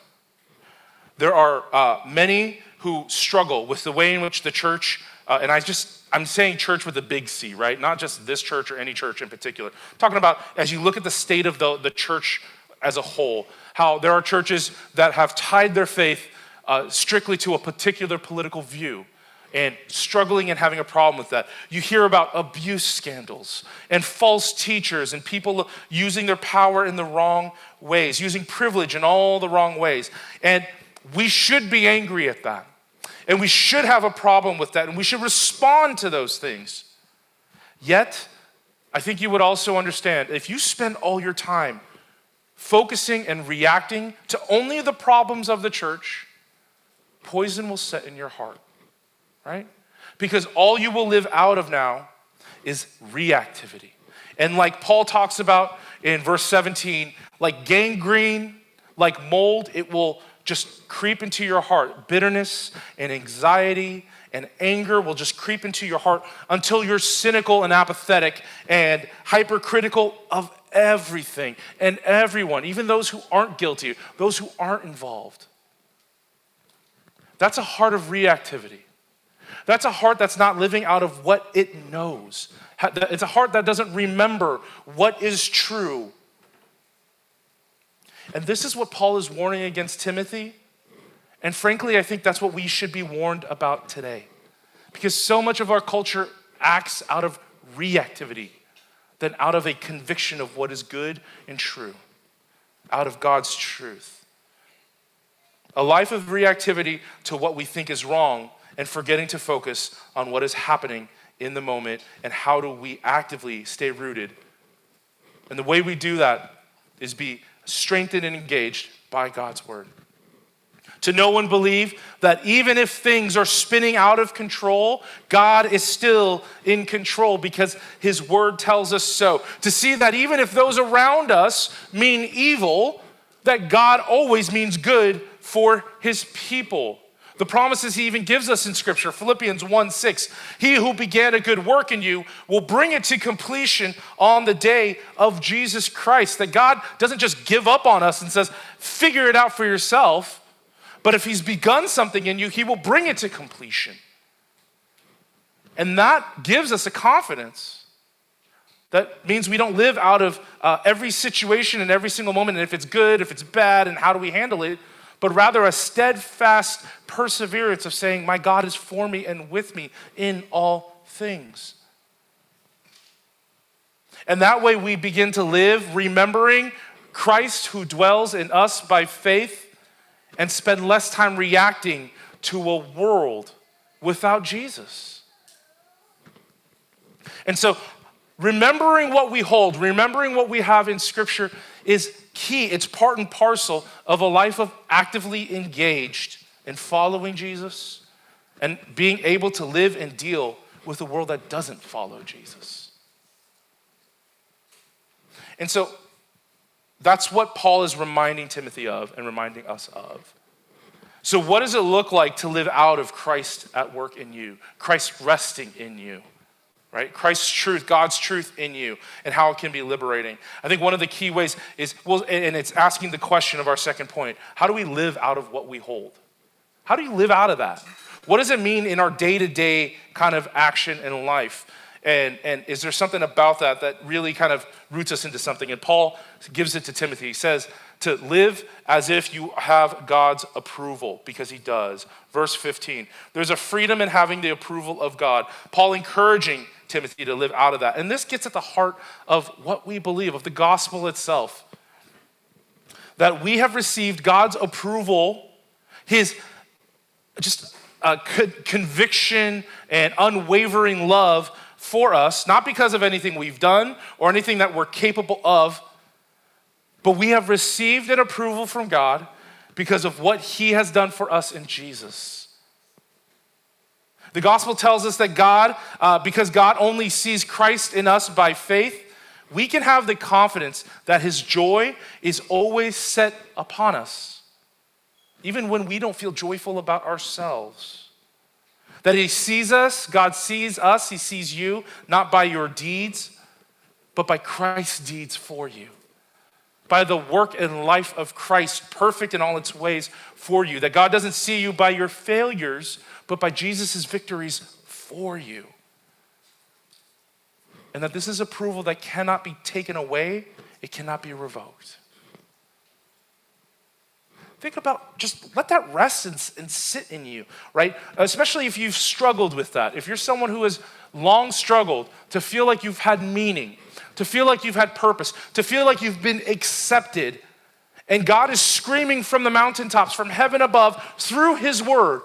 There 1.18 1.34
are 1.34 1.64
uh, 1.74 2.00
many 2.08 2.60
who 2.80 3.06
struggle 3.08 3.68
with 3.68 3.84
the 3.84 3.92
way 3.92 4.14
in 4.14 4.22
which 4.22 4.42
the 4.42 4.52
church, 4.52 5.04
uh, 5.28 5.40
and 5.42 5.52
I 5.52 5.60
just, 5.60 6.02
I'm 6.12 6.26
saying 6.26 6.58
church 6.58 6.86
with 6.86 6.98
a 6.98 7.02
big 7.02 7.30
C, 7.30 7.54
right? 7.54 7.80
Not 7.80 8.00
just 8.00 8.26
this 8.26 8.42
church 8.42 8.72
or 8.72 8.78
any 8.78 8.94
church 8.94 9.22
in 9.22 9.30
particular. 9.30 9.70
I'm 9.70 9.98
talking 9.98 10.18
about 10.18 10.40
as 10.58 10.72
you 10.72 10.82
look 10.82 10.98
at 10.98 11.04
the 11.04 11.12
state 11.12 11.46
of 11.46 11.60
the, 11.60 11.78
the 11.78 11.92
church 11.92 12.42
as 12.82 12.98
a 12.98 13.02
whole, 13.02 13.46
how 13.76 14.00
there 14.00 14.12
are 14.12 14.22
churches 14.22 14.72
that 14.96 15.14
have 15.14 15.36
tied 15.36 15.76
their 15.76 15.86
faith 15.86 16.28
uh, 16.68 16.90
strictly 16.90 17.38
to 17.38 17.54
a 17.54 17.60
particular 17.60 18.18
political 18.18 18.62
view 18.62 19.06
and 19.54 19.76
struggling 19.88 20.50
and 20.50 20.58
having 20.58 20.80
a 20.80 20.84
problem 20.84 21.18
with 21.18 21.30
that. 21.30 21.48
You 21.70 21.82
hear 21.82 22.06
about 22.06 22.30
abuse 22.34 22.84
scandals 22.84 23.64
and 23.90 24.04
false 24.04 24.54
teachers 24.54 25.14
and 25.14 25.24
people 25.24 25.70
using 25.90 26.26
their 26.26 26.38
power 26.38 26.86
in 26.86 26.96
the 26.96 27.04
wrong 27.04 27.52
ways, 27.80 28.20
using 28.20 28.46
privilege 28.46 28.96
in 28.96 29.04
all 29.04 29.40
the 29.40 29.50
wrong 29.50 29.78
ways. 29.78 30.10
And 30.42 30.66
we 31.14 31.28
should 31.28 31.70
be 31.70 31.88
angry 31.88 32.30
at 32.30 32.44
that. 32.44 32.68
And 33.28 33.40
we 33.40 33.48
should 33.48 33.86
have 33.86 34.04
a 34.04 34.10
problem 34.10 34.58
with 34.58 34.72
that. 34.74 34.88
And 34.88 34.98
we 34.98 35.04
should 35.04 35.22
respond 35.22 35.98
to 36.00 36.10
those 36.10 36.38
things. 36.38 36.86
Yet, 37.82 38.28
I 38.94 39.00
think 39.00 39.22
you 39.22 39.30
would 39.30 39.42
also 39.42 39.78
understand 39.78 40.30
if 40.30 40.50
you 40.50 40.60
spend 40.60 40.96
all 40.98 41.20
your 41.20 41.34
time 41.34 41.82
focusing 42.56 43.28
and 43.28 43.48
reacting 43.48 44.14
to 44.28 44.40
only 44.50 44.82
the 44.82 44.94
problems 44.94 45.50
of 45.50 45.62
the 45.62 45.70
church, 45.70 46.28
poison 47.24 47.70
will 47.70 47.78
set 47.78 48.06
in 48.06 48.16
your 48.16 48.30
heart 48.30 48.60
right? 49.46 49.68
Because 50.18 50.46
all 50.56 50.80
you 50.80 50.92
will 50.92 51.08
live 51.08 51.28
out 51.32 51.58
of 51.58 51.70
now 51.70 52.10
is 52.64 52.86
reactivity. 53.12 53.92
And 54.38 54.58
like 54.58 54.82
Paul 54.82 55.06
talks 55.06 55.40
about 55.40 55.78
in 56.04 56.22
verse 56.22 56.44
17, 56.44 57.14
like 57.40 57.66
gangrene, 57.66 58.56
like 58.98 59.30
mold, 59.30 59.70
it 59.74 59.92
will 59.92 60.22
just 60.44 60.88
creep 60.88 61.22
into 61.24 61.46
your 61.46 61.62
heart. 61.62 62.08
Bitterness 62.08 62.72
and 62.98 63.12
anxiety 63.12 64.06
and 64.34 64.50
anger 64.60 65.02
will 65.02 65.14
just 65.14 65.38
creep 65.38 65.66
into 65.66 65.86
your 65.86 66.00
heart 66.00 66.24
until 66.50 66.84
you're 66.84 67.00
cynical 67.00 67.64
and 67.64 67.74
apathetic 67.74 68.42
and 68.68 69.08
hypercritical 69.26 70.16
of 70.32 70.52
everything 70.72 71.56
and 71.80 71.98
everyone, 72.00 72.66
even 72.66 72.88
those 72.88 73.10
who 73.10 73.22
aren't 73.32 73.58
guilty, 73.58 73.96
those 74.18 74.38
who 74.38 74.50
aren't 74.58 74.84
involved. 74.84 75.46
That's 77.38 77.58
a 77.58 77.64
heart 77.64 77.94
of 77.94 78.04
reactivity. 78.04 78.80
That's 79.66 79.86
a 79.86 79.92
heart 79.92 80.18
that's 80.18 80.38
not 80.38 80.58
living 80.58 80.86
out 80.86 81.04
of 81.04 81.26
what 81.26 81.50
it 81.54 81.92
knows. 81.92 82.50
It's 82.84 83.24
a 83.24 83.28
heart 83.28 83.54
that 83.54 83.66
doesn't 83.66 83.94
remember 83.94 84.60
what 84.86 85.22
is 85.22 85.48
true. 85.48 86.12
And 88.34 88.46
this 88.46 88.66
is 88.66 88.76
what 88.76 88.92
Paul 88.92 89.18
is 89.18 89.30
warning 89.30 89.64
against 89.64 90.00
Timothy. 90.00 90.56
And 91.44 91.56
frankly, 91.56 91.98
I 91.98 92.04
think 92.04 92.24
that's 92.24 92.42
what 92.42 92.54
we 92.54 92.68
should 92.68 92.92
be 92.92 93.04
warned 93.04 93.46
about 93.50 93.90
today. 93.90 94.26
Because 94.94 95.16
so 95.16 95.42
much 95.42 95.60
of 95.60 95.72
our 95.72 95.82
culture 95.82 96.28
acts 96.60 97.04
out 97.10 97.24
of 97.24 97.40
reactivity 97.76 98.50
than 99.20 99.36
out 99.40 99.56
of 99.56 99.66
a 99.66 99.74
conviction 99.74 100.42
of 100.42 100.58
what 100.58 100.72
is 100.72 100.84
good 100.84 101.22
and 101.48 101.58
true, 101.58 101.96
out 102.92 103.08
of 103.08 103.20
God's 103.20 103.56
truth. 103.56 104.26
A 105.76 105.84
life 105.84 106.12
of 106.12 106.24
reactivity 106.24 107.00
to 107.26 107.38
what 107.38 107.56
we 107.56 107.64
think 107.64 107.90
is 107.90 108.04
wrong 108.04 108.50
and 108.78 108.88
forgetting 108.88 109.28
to 109.28 109.40
focus 109.40 109.96
on 110.16 110.32
what 110.32 110.44
is 110.44 110.54
happening 110.54 111.10
in 111.40 111.54
the 111.54 111.62
moment 111.62 112.04
and 112.24 112.32
how 112.32 112.62
do 112.62 112.72
we 112.72 113.00
actively 113.04 113.64
stay 113.66 113.92
rooted. 113.92 114.32
And 115.50 115.60
the 115.60 115.64
way 115.64 115.82
we 115.82 115.96
do 115.96 116.18
that 116.18 116.64
is 117.00 117.14
be 117.14 117.42
strengthened 117.66 118.26
and 118.26 118.36
engaged 118.36 118.90
by 119.10 119.30
God's 119.30 119.68
word. 119.68 119.88
To 121.02 121.12
know 121.12 121.40
and 121.40 121.50
believe 121.50 122.00
that 122.20 122.46
even 122.46 122.78
if 122.78 122.92
things 122.92 123.36
are 123.36 123.46
spinning 123.46 123.96
out 123.96 124.20
of 124.20 124.36
control, 124.36 125.04
God 125.30 125.72
is 125.72 125.84
still 125.84 126.44
in 126.64 126.86
control 126.86 127.40
because 127.40 127.76
His 128.00 128.28
word 128.28 128.60
tells 128.60 128.94
us 128.94 129.04
so. 129.04 129.42
To 129.62 129.72
see 129.72 129.96
that 129.96 130.14
even 130.14 130.40
if 130.40 130.52
those 130.52 130.78
around 130.78 131.32
us 131.32 131.76
mean 131.92 132.30
evil, 132.34 133.02
that 133.46 133.70
God 133.70 134.00
always 134.02 134.52
means 134.52 134.78
good 134.78 135.22
for 135.40 135.84
His 136.02 136.26
people. 136.34 137.00
The 137.42 137.46
promises 137.48 137.96
he 137.96 138.06
even 138.06 138.24
gives 138.24 138.50
us 138.52 138.68
in 138.68 138.76
Scripture, 138.76 139.12
Philippians 139.12 139.64
1 139.64 139.90
6, 139.90 140.30
he 140.60 140.76
who 140.76 140.94
began 140.94 141.34
a 141.34 141.40
good 141.40 141.66
work 141.66 141.92
in 141.92 142.04
you 142.04 142.24
will 142.48 142.62
bring 142.62 142.92
it 142.92 143.04
to 143.06 143.18
completion 143.18 143.96
on 144.20 144.46
the 144.46 144.54
day 144.54 145.00
of 145.18 145.42
Jesus 145.42 145.90
Christ. 145.90 146.38
That 146.38 146.52
God 146.52 146.80
doesn't 147.00 147.18
just 147.18 147.44
give 147.46 147.68
up 147.68 147.88
on 147.88 148.04
us 148.04 148.22
and 148.22 148.32
says, 148.32 148.52
figure 148.78 149.28
it 149.28 149.36
out 149.36 149.54
for 149.54 149.66
yourself, 149.66 150.40
but 151.02 151.16
if 151.16 151.26
he's 151.26 151.42
begun 151.42 151.88
something 151.88 152.28
in 152.28 152.38
you, 152.38 152.48
he 152.48 152.64
will 152.64 152.76
bring 152.76 153.08
it 153.08 153.18
to 153.18 153.28
completion. 153.28 153.96
And 155.76 155.98
that 155.98 156.44
gives 156.44 156.72
us 156.72 156.86
a 156.86 156.92
confidence. 156.92 157.86
That 158.92 159.28
means 159.28 159.50
we 159.50 159.58
don't 159.58 159.76
live 159.76 159.98
out 159.98 160.22
of 160.22 160.40
uh, 160.62 160.78
every 160.86 161.10
situation 161.10 161.82
and 161.82 161.90
every 161.90 162.12
single 162.12 162.36
moment, 162.36 162.60
and 162.60 162.64
if 162.64 162.72
it's 162.72 162.86
good, 162.86 163.20
if 163.20 163.32
it's 163.32 163.42
bad, 163.42 163.88
and 163.88 163.98
how 163.98 164.14
do 164.14 164.20
we 164.20 164.30
handle 164.30 164.62
it 164.62 164.78
but 165.22 165.34
rather 165.34 165.64
a 165.64 165.72
steadfast 165.72 166.86
perseverance 167.08 167.86
of 167.86 167.94
saying, 167.94 168.26
My 168.26 168.38
God 168.38 168.66
is 168.66 168.76
for 168.76 169.08
me 169.08 169.26
and 169.26 169.50
with 169.50 169.74
me 169.76 169.92
in 170.18 170.44
all 170.52 171.02
things. 171.06 171.76
And 174.28 174.42
that 174.42 174.62
way 174.62 174.76
we 174.76 174.96
begin 174.96 175.32
to 175.34 175.44
live 175.44 175.96
remembering 175.96 176.74
Christ 177.14 177.68
who 177.68 177.86
dwells 177.86 178.34
in 178.34 178.52
us 178.52 178.82
by 178.82 179.06
faith 179.06 179.76
and 180.38 180.52
spend 180.52 180.88
less 180.88 181.10
time 181.10 181.38
reacting 181.38 182.10
to 182.44 182.70
a 182.70 182.78
world 182.78 183.52
without 184.02 184.44
Jesus. 184.44 185.22
And 187.46 187.58
so, 187.58 187.78
remembering 188.40 189.14
what 189.14 189.30
we 189.30 189.42
hold, 189.42 189.76
remembering 189.76 190.36
what 190.36 190.50
we 190.50 190.62
have 190.62 190.90
in 190.90 190.98
Scripture 190.98 191.52
is 191.86 192.21
key. 192.42 192.66
It's 192.66 192.88
part 192.88 193.20
and 193.20 193.30
parcel 193.30 193.86
of 194.08 194.20
a 194.22 194.26
life 194.26 194.60
of 194.60 194.74
actively 194.90 195.56
engaged 195.56 196.44
in 196.66 196.76
following 196.76 197.36
Jesus 197.36 198.06
and 198.60 198.80
being 198.96 199.20
able 199.24 199.52
to 199.52 199.66
live 199.66 199.96
and 199.96 200.18
deal 200.18 200.58
with 200.86 201.00
a 201.02 201.06
world 201.06 201.28
that 201.28 201.50
doesn't 201.50 201.82
follow 201.82 202.24
Jesus. 202.24 202.92
And 205.60 205.70
so 205.70 205.90
that's 207.00 207.32
what 207.32 207.54
Paul 207.54 207.84
is 207.84 207.96
reminding 207.96 208.48
Timothy 208.48 208.88
of 208.88 209.14
and 209.16 209.26
reminding 209.28 209.68
us 209.68 209.88
of. 209.94 210.34
So, 211.24 211.38
what 211.38 211.60
does 211.60 211.76
it 211.76 211.82
look 211.82 212.12
like 212.12 212.38
to 212.38 212.48
live 212.48 212.68
out 212.72 212.98
of 212.98 213.14
Christ 213.14 213.68
at 213.76 213.94
work 213.94 214.18
in 214.18 214.34
you, 214.34 214.58
Christ 214.80 215.22
resting 215.22 215.72
in 215.78 216.00
you? 216.00 216.24
Right? 216.92 217.14
Christ's 217.14 217.50
truth, 217.50 217.86
God's 217.86 218.18
truth 218.18 218.58
in 218.58 218.76
you, 218.76 218.98
and 219.24 219.34
how 219.34 219.52
it 219.52 219.58
can 219.58 219.72
be 219.72 219.82
liberating. 219.82 220.38
I 220.64 220.68
think 220.68 220.82
one 220.82 220.94
of 220.94 221.00
the 221.00 221.08
key 221.08 221.30
ways 221.30 221.56
is, 221.78 221.96
well, 222.06 222.26
and 222.28 222.56
it's 222.56 222.72
asking 222.74 223.12
the 223.12 223.18
question 223.18 223.60
of 223.60 223.68
our 223.68 223.78
second 223.78 224.10
point 224.10 224.38
how 224.56 224.68
do 224.68 224.74
we 224.74 224.84
live 224.84 225.18
out 225.18 225.38
of 225.38 225.52
what 225.52 225.68
we 225.68 225.78
hold? 225.78 226.14
How 226.84 226.96
do 226.96 227.04
you 227.04 227.14
live 227.14 227.32
out 227.32 227.50
of 227.50 227.60
that? 227.60 227.84
What 228.26 228.38
does 228.38 228.52
it 228.52 228.60
mean 228.60 228.86
in 228.86 229.00
our 229.00 229.10
day 229.10 229.38
to 229.38 229.48
day 229.48 229.96
kind 230.14 230.36
of 230.36 230.48
action 230.54 231.00
in 231.00 231.26
life? 231.26 231.66
And, 232.04 232.40
and 232.44 232.64
is 232.68 232.82
there 232.82 232.92
something 232.92 233.22
about 233.22 233.60
that 233.60 233.82
that 233.82 233.98
really 234.04 234.34
kind 234.34 234.52
of 234.52 234.66
roots 234.90 235.12
us 235.12 235.24
into 235.24 235.38
something? 235.38 235.72
And 235.72 235.80
Paul 235.80 236.18
gives 236.52 236.76
it 236.76 236.84
to 236.86 236.94
Timothy. 236.94 237.28
He 237.28 237.34
says, 237.34 237.68
to 238.02 238.16
live 238.16 238.68
as 238.88 239.10
if 239.10 239.34
you 239.34 239.52
have 239.56 240.08
God's 240.08 240.44
approval, 240.56 241.22
because 241.24 241.52
he 241.52 241.60
does. 241.60 242.08
Verse 242.32 242.56
15, 242.56 243.08
there's 243.34 243.52
a 243.52 243.56
freedom 243.56 244.02
in 244.02 244.10
having 244.10 244.42
the 244.42 244.50
approval 244.50 245.00
of 245.00 245.18
God. 245.18 245.46
Paul 245.72 245.94
encouraging 245.94 246.66
Timothy 246.88 247.26
to 247.26 247.36
live 247.36 247.52
out 247.54 247.74
of 247.74 247.80
that. 247.80 247.98
And 247.98 248.10
this 248.10 248.26
gets 248.26 248.46
at 248.46 248.54
the 248.54 248.60
heart 248.60 248.96
of 249.28 249.48
what 249.64 249.86
we 249.86 250.00
believe, 250.00 250.34
of 250.34 250.44
the 250.44 250.50
gospel 250.50 251.08
itself. 251.08 251.64
That 253.18 253.44
we 253.44 253.60
have 253.60 253.76
received 253.76 254.24
God's 254.24 254.58
approval, 254.60 255.50
his 256.06 256.36
just 257.40 257.76
uh, 258.02 258.18
conviction 258.66 259.64
and 259.90 260.14
unwavering 260.18 261.08
love 261.08 261.52
for 261.82 262.14
us, 262.14 262.46
not 262.46 262.64
because 262.64 262.94
of 262.94 263.02
anything 263.02 263.34
we've 263.34 263.60
done 263.60 263.96
or 264.20 264.30
anything 264.30 264.60
that 264.60 264.76
we're 264.76 264.86
capable 264.86 265.42
of, 265.44 265.82
but 267.02 267.18
we 267.18 267.30
have 267.30 267.50
received 267.50 268.12
an 268.12 268.20
approval 268.20 268.68
from 268.68 268.88
God 268.88 269.28
because 269.74 270.06
of 270.06 270.20
what 270.20 270.42
he 270.42 270.74
has 270.74 270.92
done 270.92 271.10
for 271.10 271.34
us 271.34 271.52
in 271.52 271.66
Jesus. 271.66 272.50
The 274.34 274.42
gospel 274.42 274.76
tells 274.76 275.08
us 275.08 275.18
that 275.18 275.34
God, 275.34 275.76
uh, 276.00 276.20
because 276.20 276.52
God 276.52 276.78
only 276.80 277.10
sees 277.10 277.44
Christ 277.44 277.96
in 277.96 278.08
us 278.08 278.30
by 278.30 278.54
faith, 278.54 279.04
we 279.52 279.68
can 279.68 279.82
have 279.82 280.06
the 280.06 280.16
confidence 280.16 280.86
that 281.06 281.24
his 281.24 281.42
joy 281.42 281.96
is 282.22 282.42
always 282.48 282.96
set 282.96 283.34
upon 283.58 283.96
us, 283.96 284.44
even 285.42 285.68
when 285.68 285.86
we 285.88 285.98
don't 285.98 286.16
feel 286.16 286.32
joyful 286.32 286.78
about 286.78 287.08
ourselves. 287.08 288.01
That 289.04 289.16
he 289.16 289.28
sees 289.28 289.72
us, 289.72 290.06
God 290.08 290.36
sees 290.36 290.78
us, 290.78 291.10
he 291.10 291.18
sees 291.18 291.56
you, 291.56 291.84
not 292.08 292.32
by 292.32 292.44
your 292.44 292.68
deeds, 292.68 293.32
but 294.14 294.28
by 294.28 294.38
Christ's 294.38 295.00
deeds 295.00 295.36
for 295.36 295.68
you. 295.68 295.88
By 296.88 297.04
the 297.04 297.18
work 297.18 297.60
and 297.60 297.86
life 297.86 298.16
of 298.18 298.36
Christ, 298.36 298.92
perfect 298.92 299.34
in 299.34 299.42
all 299.42 299.58
its 299.58 299.74
ways 299.74 300.10
for 300.36 300.66
you. 300.66 300.80
That 300.80 300.94
God 300.94 301.12
doesn't 301.12 301.32
see 301.32 301.62
you 301.62 301.72
by 301.74 301.90
your 301.90 302.10
failures, 302.10 303.00
but 303.28 303.40
by 303.40 303.50
Jesus' 303.50 304.06
victories 304.06 304.60
for 304.86 305.38
you. 305.38 305.66
and 307.94 308.02
that 308.04 308.14
this 308.14 308.28
is 308.28 308.40
approval 308.40 308.84
that 308.84 309.02
cannot 309.02 309.44
be 309.44 309.56
taken 309.64 309.96
away, 309.96 310.46
it 310.82 310.92
cannot 310.92 311.22
be 311.22 311.34
revoked. 311.34 311.98
Think 314.62 314.78
about 314.78 315.18
just 315.18 315.56
let 315.56 315.68
that 315.70 315.94
rest 315.94 316.26
and, 316.26 316.52
and, 316.58 316.72
sit 316.72 317.12
in 317.12 317.26
you, 317.26 317.46
right? 317.74 317.96
Especially 318.18 318.68
if 318.68 318.78
you've 318.78 318.96
struggled 318.96 319.54
with 319.54 319.74
that. 319.74 319.96
If 319.96 320.08
you're 320.08 320.16
someone 320.16 320.50
who 320.50 320.64
has 320.64 320.80
long 321.14 321.52
struggled 321.52 322.08
to 322.30 322.40
feel 322.40 322.66
like 322.66 322.84
you've 322.84 323.00
had 323.00 323.22
meaning, 323.22 323.78
to 324.16 324.24
feel 324.24 324.46
like 324.46 324.64
you've 324.64 324.76
had 324.76 324.96
purpose, 324.96 325.34
to 325.56 325.64
feel 325.64 325.86
like 325.86 326.02
you've 326.02 326.22
been 326.22 326.42
accepted, 326.48 327.40
and 328.08 328.26
God 328.26 328.50
is 328.52 328.62
screaming 328.62 329.24
from 329.24 329.44
the 329.44 329.50
mountaintops, 329.50 330.14
from 330.14 330.30
heaven 330.30 330.62
above, 330.62 331.04
through 331.18 331.56
His 331.56 331.84
word 331.84 332.22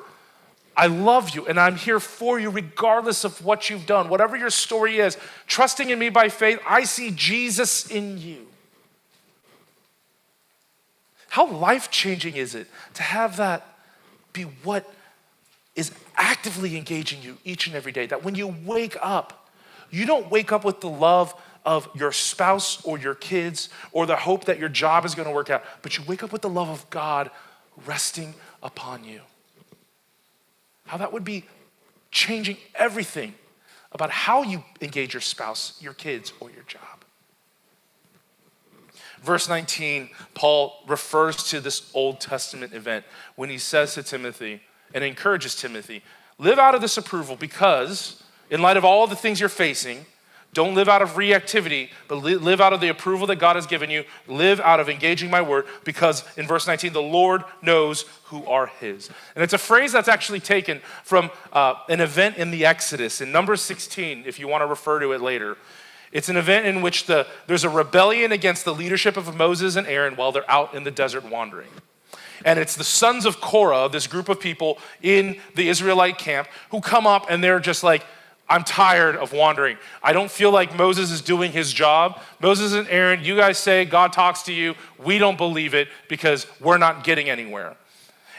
I 0.77 0.89
love 0.89 1.35
you 1.35 1.47
and 1.47 1.59
I'm 1.59 1.77
here 1.77 1.99
for 1.99 2.39
you 2.39 2.51
regardless 2.51 3.25
of 3.25 3.43
what 3.45 3.71
you've 3.71 3.87
done. 3.87 4.11
Whatever 4.11 4.37
your 4.37 4.51
story 4.51 4.99
is, 4.99 5.17
trusting 5.47 5.89
in 5.89 5.99
me 5.99 6.11
by 6.11 6.29
faith, 6.29 6.61
I 6.67 6.85
see 6.85 7.11
Jesus 7.13 7.91
in 7.91 8.19
you. 8.19 8.47
How 11.37 11.47
life 11.47 11.91
changing 11.91 12.37
is 12.37 12.55
it 12.55 12.67
to 12.95 13.03
have 13.03 13.37
that 13.37 13.77
be 14.33 14.45
what 14.65 14.91
is 15.75 15.93
actively 16.17 16.79
engaging 16.79 17.21
you 17.21 17.37
each 17.45 17.67
and 17.67 17.77
every 17.77 17.93
day? 17.93 18.07
That 18.07 18.25
when 18.25 18.35
you 18.35 18.57
wake 18.65 18.97
up, 19.03 19.51
you 19.91 20.07
don't 20.07 20.31
wake 20.31 20.51
up 20.51 20.65
with 20.65 20.81
the 20.81 20.89
love 20.89 21.39
of 21.63 21.91
your 21.95 22.11
spouse 22.11 22.83
or 22.87 22.99
your 22.99 23.15
kids 23.15 23.69
or 23.93 24.07
the 24.07 24.17
hope 24.17 24.47
that 24.47 24.59
your 24.59 24.71
job 24.71 25.05
is 25.05 25.15
going 25.15 25.29
to 25.29 25.35
work 25.35 25.51
out, 25.51 25.63
but 25.83 25.99
you 25.99 26.05
wake 26.09 26.23
up 26.23 26.33
with 26.33 26.41
the 26.41 26.49
love 26.49 26.71
of 26.71 26.89
God 26.89 27.31
resting 27.85 28.33
upon 28.63 29.05
you 29.05 29.21
how 30.87 30.97
that 30.97 31.13
would 31.13 31.25
be 31.25 31.45
changing 32.11 32.57
everything 32.75 33.35
about 33.93 34.11
how 34.11 34.43
you 34.43 34.65
engage 34.81 35.13
your 35.13 35.21
spouse, 35.21 35.77
your 35.83 35.93
kids, 35.93 36.33
or 36.41 36.51
your 36.51 36.63
job. 36.63 36.97
Verse 39.27 39.49
19, 39.49 40.11
Paul 40.35 40.85
refers 40.87 41.51
to 41.51 41.59
this 41.59 41.91
Old 41.95 42.21
Testament 42.21 42.73
event 42.73 43.05
when 43.35 43.51
he 43.51 43.59
says 43.59 43.95
to 43.95 44.05
Timothy 44.05 44.61
and 44.95 45.03
encourages 45.03 45.57
Timothy 45.57 46.05
live 46.39 46.61
out 46.61 46.77
of 46.77 46.81
this 46.81 46.97
approval 46.97 47.35
because, 47.35 48.23
in 48.51 48.63
light 48.63 48.77
of 48.77 48.85
all 48.85 49.09
the 49.09 49.17
things 49.17 49.41
you're 49.41 49.49
facing, 49.49 50.07
don't 50.53 50.77
live 50.77 50.89
out 50.89 51.03
of 51.03 51.15
reactivity, 51.15 51.91
but 52.07 52.19
live 52.19 52.61
out 52.61 52.73
of 52.73 52.81
the 52.81 52.87
approval 52.89 53.27
that 53.27 53.41
God 53.41 53.57
has 53.57 53.67
given 53.67 53.91
you. 53.91 54.05
Live 54.29 54.61
out 54.61 54.79
of 54.79 54.89
engaging 54.89 55.29
my 55.29 55.43
word 55.43 55.67
because 55.83 56.23
in 56.37 56.47
verse 56.47 56.69
19, 56.69 56.93
the 56.93 57.03
Lord 57.03 57.43
knows 57.63 58.03
who 58.27 58.47
are 58.47 58.69
his. 58.69 59.11
And 59.35 59.43
it's 59.43 59.55
a 59.55 59.59
phrase 59.59 59.91
that's 59.91 60.07
actually 60.07 60.41
taken 60.41 60.81
from 61.03 61.33
uh, 61.53 61.75
an 61.89 62.01
event 62.01 62.37
in 62.37 62.53
the 62.53 62.65
Exodus 62.65 63.21
in 63.21 63.33
Numbers 63.33 63.61
16, 63.63 64.23
if 64.25 64.39
you 64.39 64.47
want 64.47 64.63
to 64.63 64.67
refer 64.67 65.01
to 65.01 65.11
it 65.13 65.21
later. 65.21 65.57
It's 66.13 66.29
an 66.29 66.37
event 66.37 66.67
in 66.67 66.83
which 66.83 67.07
the, 67.07 67.27
there's 67.47 67.65
a 67.65 67.71
rebellion 67.71 68.33
against 68.33 68.65
the 68.65 68.75
leadership 68.75 69.17
of 69.17 69.37
Moses 69.37 69.77
and 69.77 69.87
Aaron 69.87 70.17
while 70.17 70.33
they're 70.33 70.51
out 70.51 70.75
in 70.75 70.85
the 70.85 70.91
desert 70.91 71.25
wandering. 71.25 71.69
And 72.45 72.59
it's 72.59 72.77
the 72.77 72.85
sons 72.85 73.27
of 73.27 73.41
Korah, 73.41 73.89
this 73.91 74.07
group 74.07 74.29
of 74.29 74.39
people 74.39 74.79
in 75.03 75.41
the 75.55 75.69
Israelite 75.69 76.19
camp, 76.19 76.49
who 76.71 76.81
come 76.81 77.07
up 77.07 77.27
and 77.29 77.43
they're 77.43 77.61
just 77.61 77.83
like, 77.83 78.05
I'm 78.49 78.63
tired 78.63 79.17
of 79.17 79.33
wandering. 79.33 79.77
I 80.03 80.13
don't 80.13 80.31
feel 80.31 80.53
like 80.53 80.77
Moses 80.77 81.11
is 81.11 81.21
doing 81.21 81.51
his 81.51 81.73
job. 81.73 82.21
Moses 82.41 82.75
and 82.75 82.87
Aaron, 82.89 83.25
you 83.25 83.37
guys 83.37 83.59
say 83.59 83.85
God 83.85 84.13
talks 84.13 84.43
to 84.43 84.53
you. 84.53 84.77
We 85.03 85.19
don't 85.19 85.37
believe 85.37 85.75
it 85.75 85.89
because 86.09 86.47
we're 86.61 86.79
not 86.79 87.03
getting 87.03 87.29
anywhere. 87.29 87.77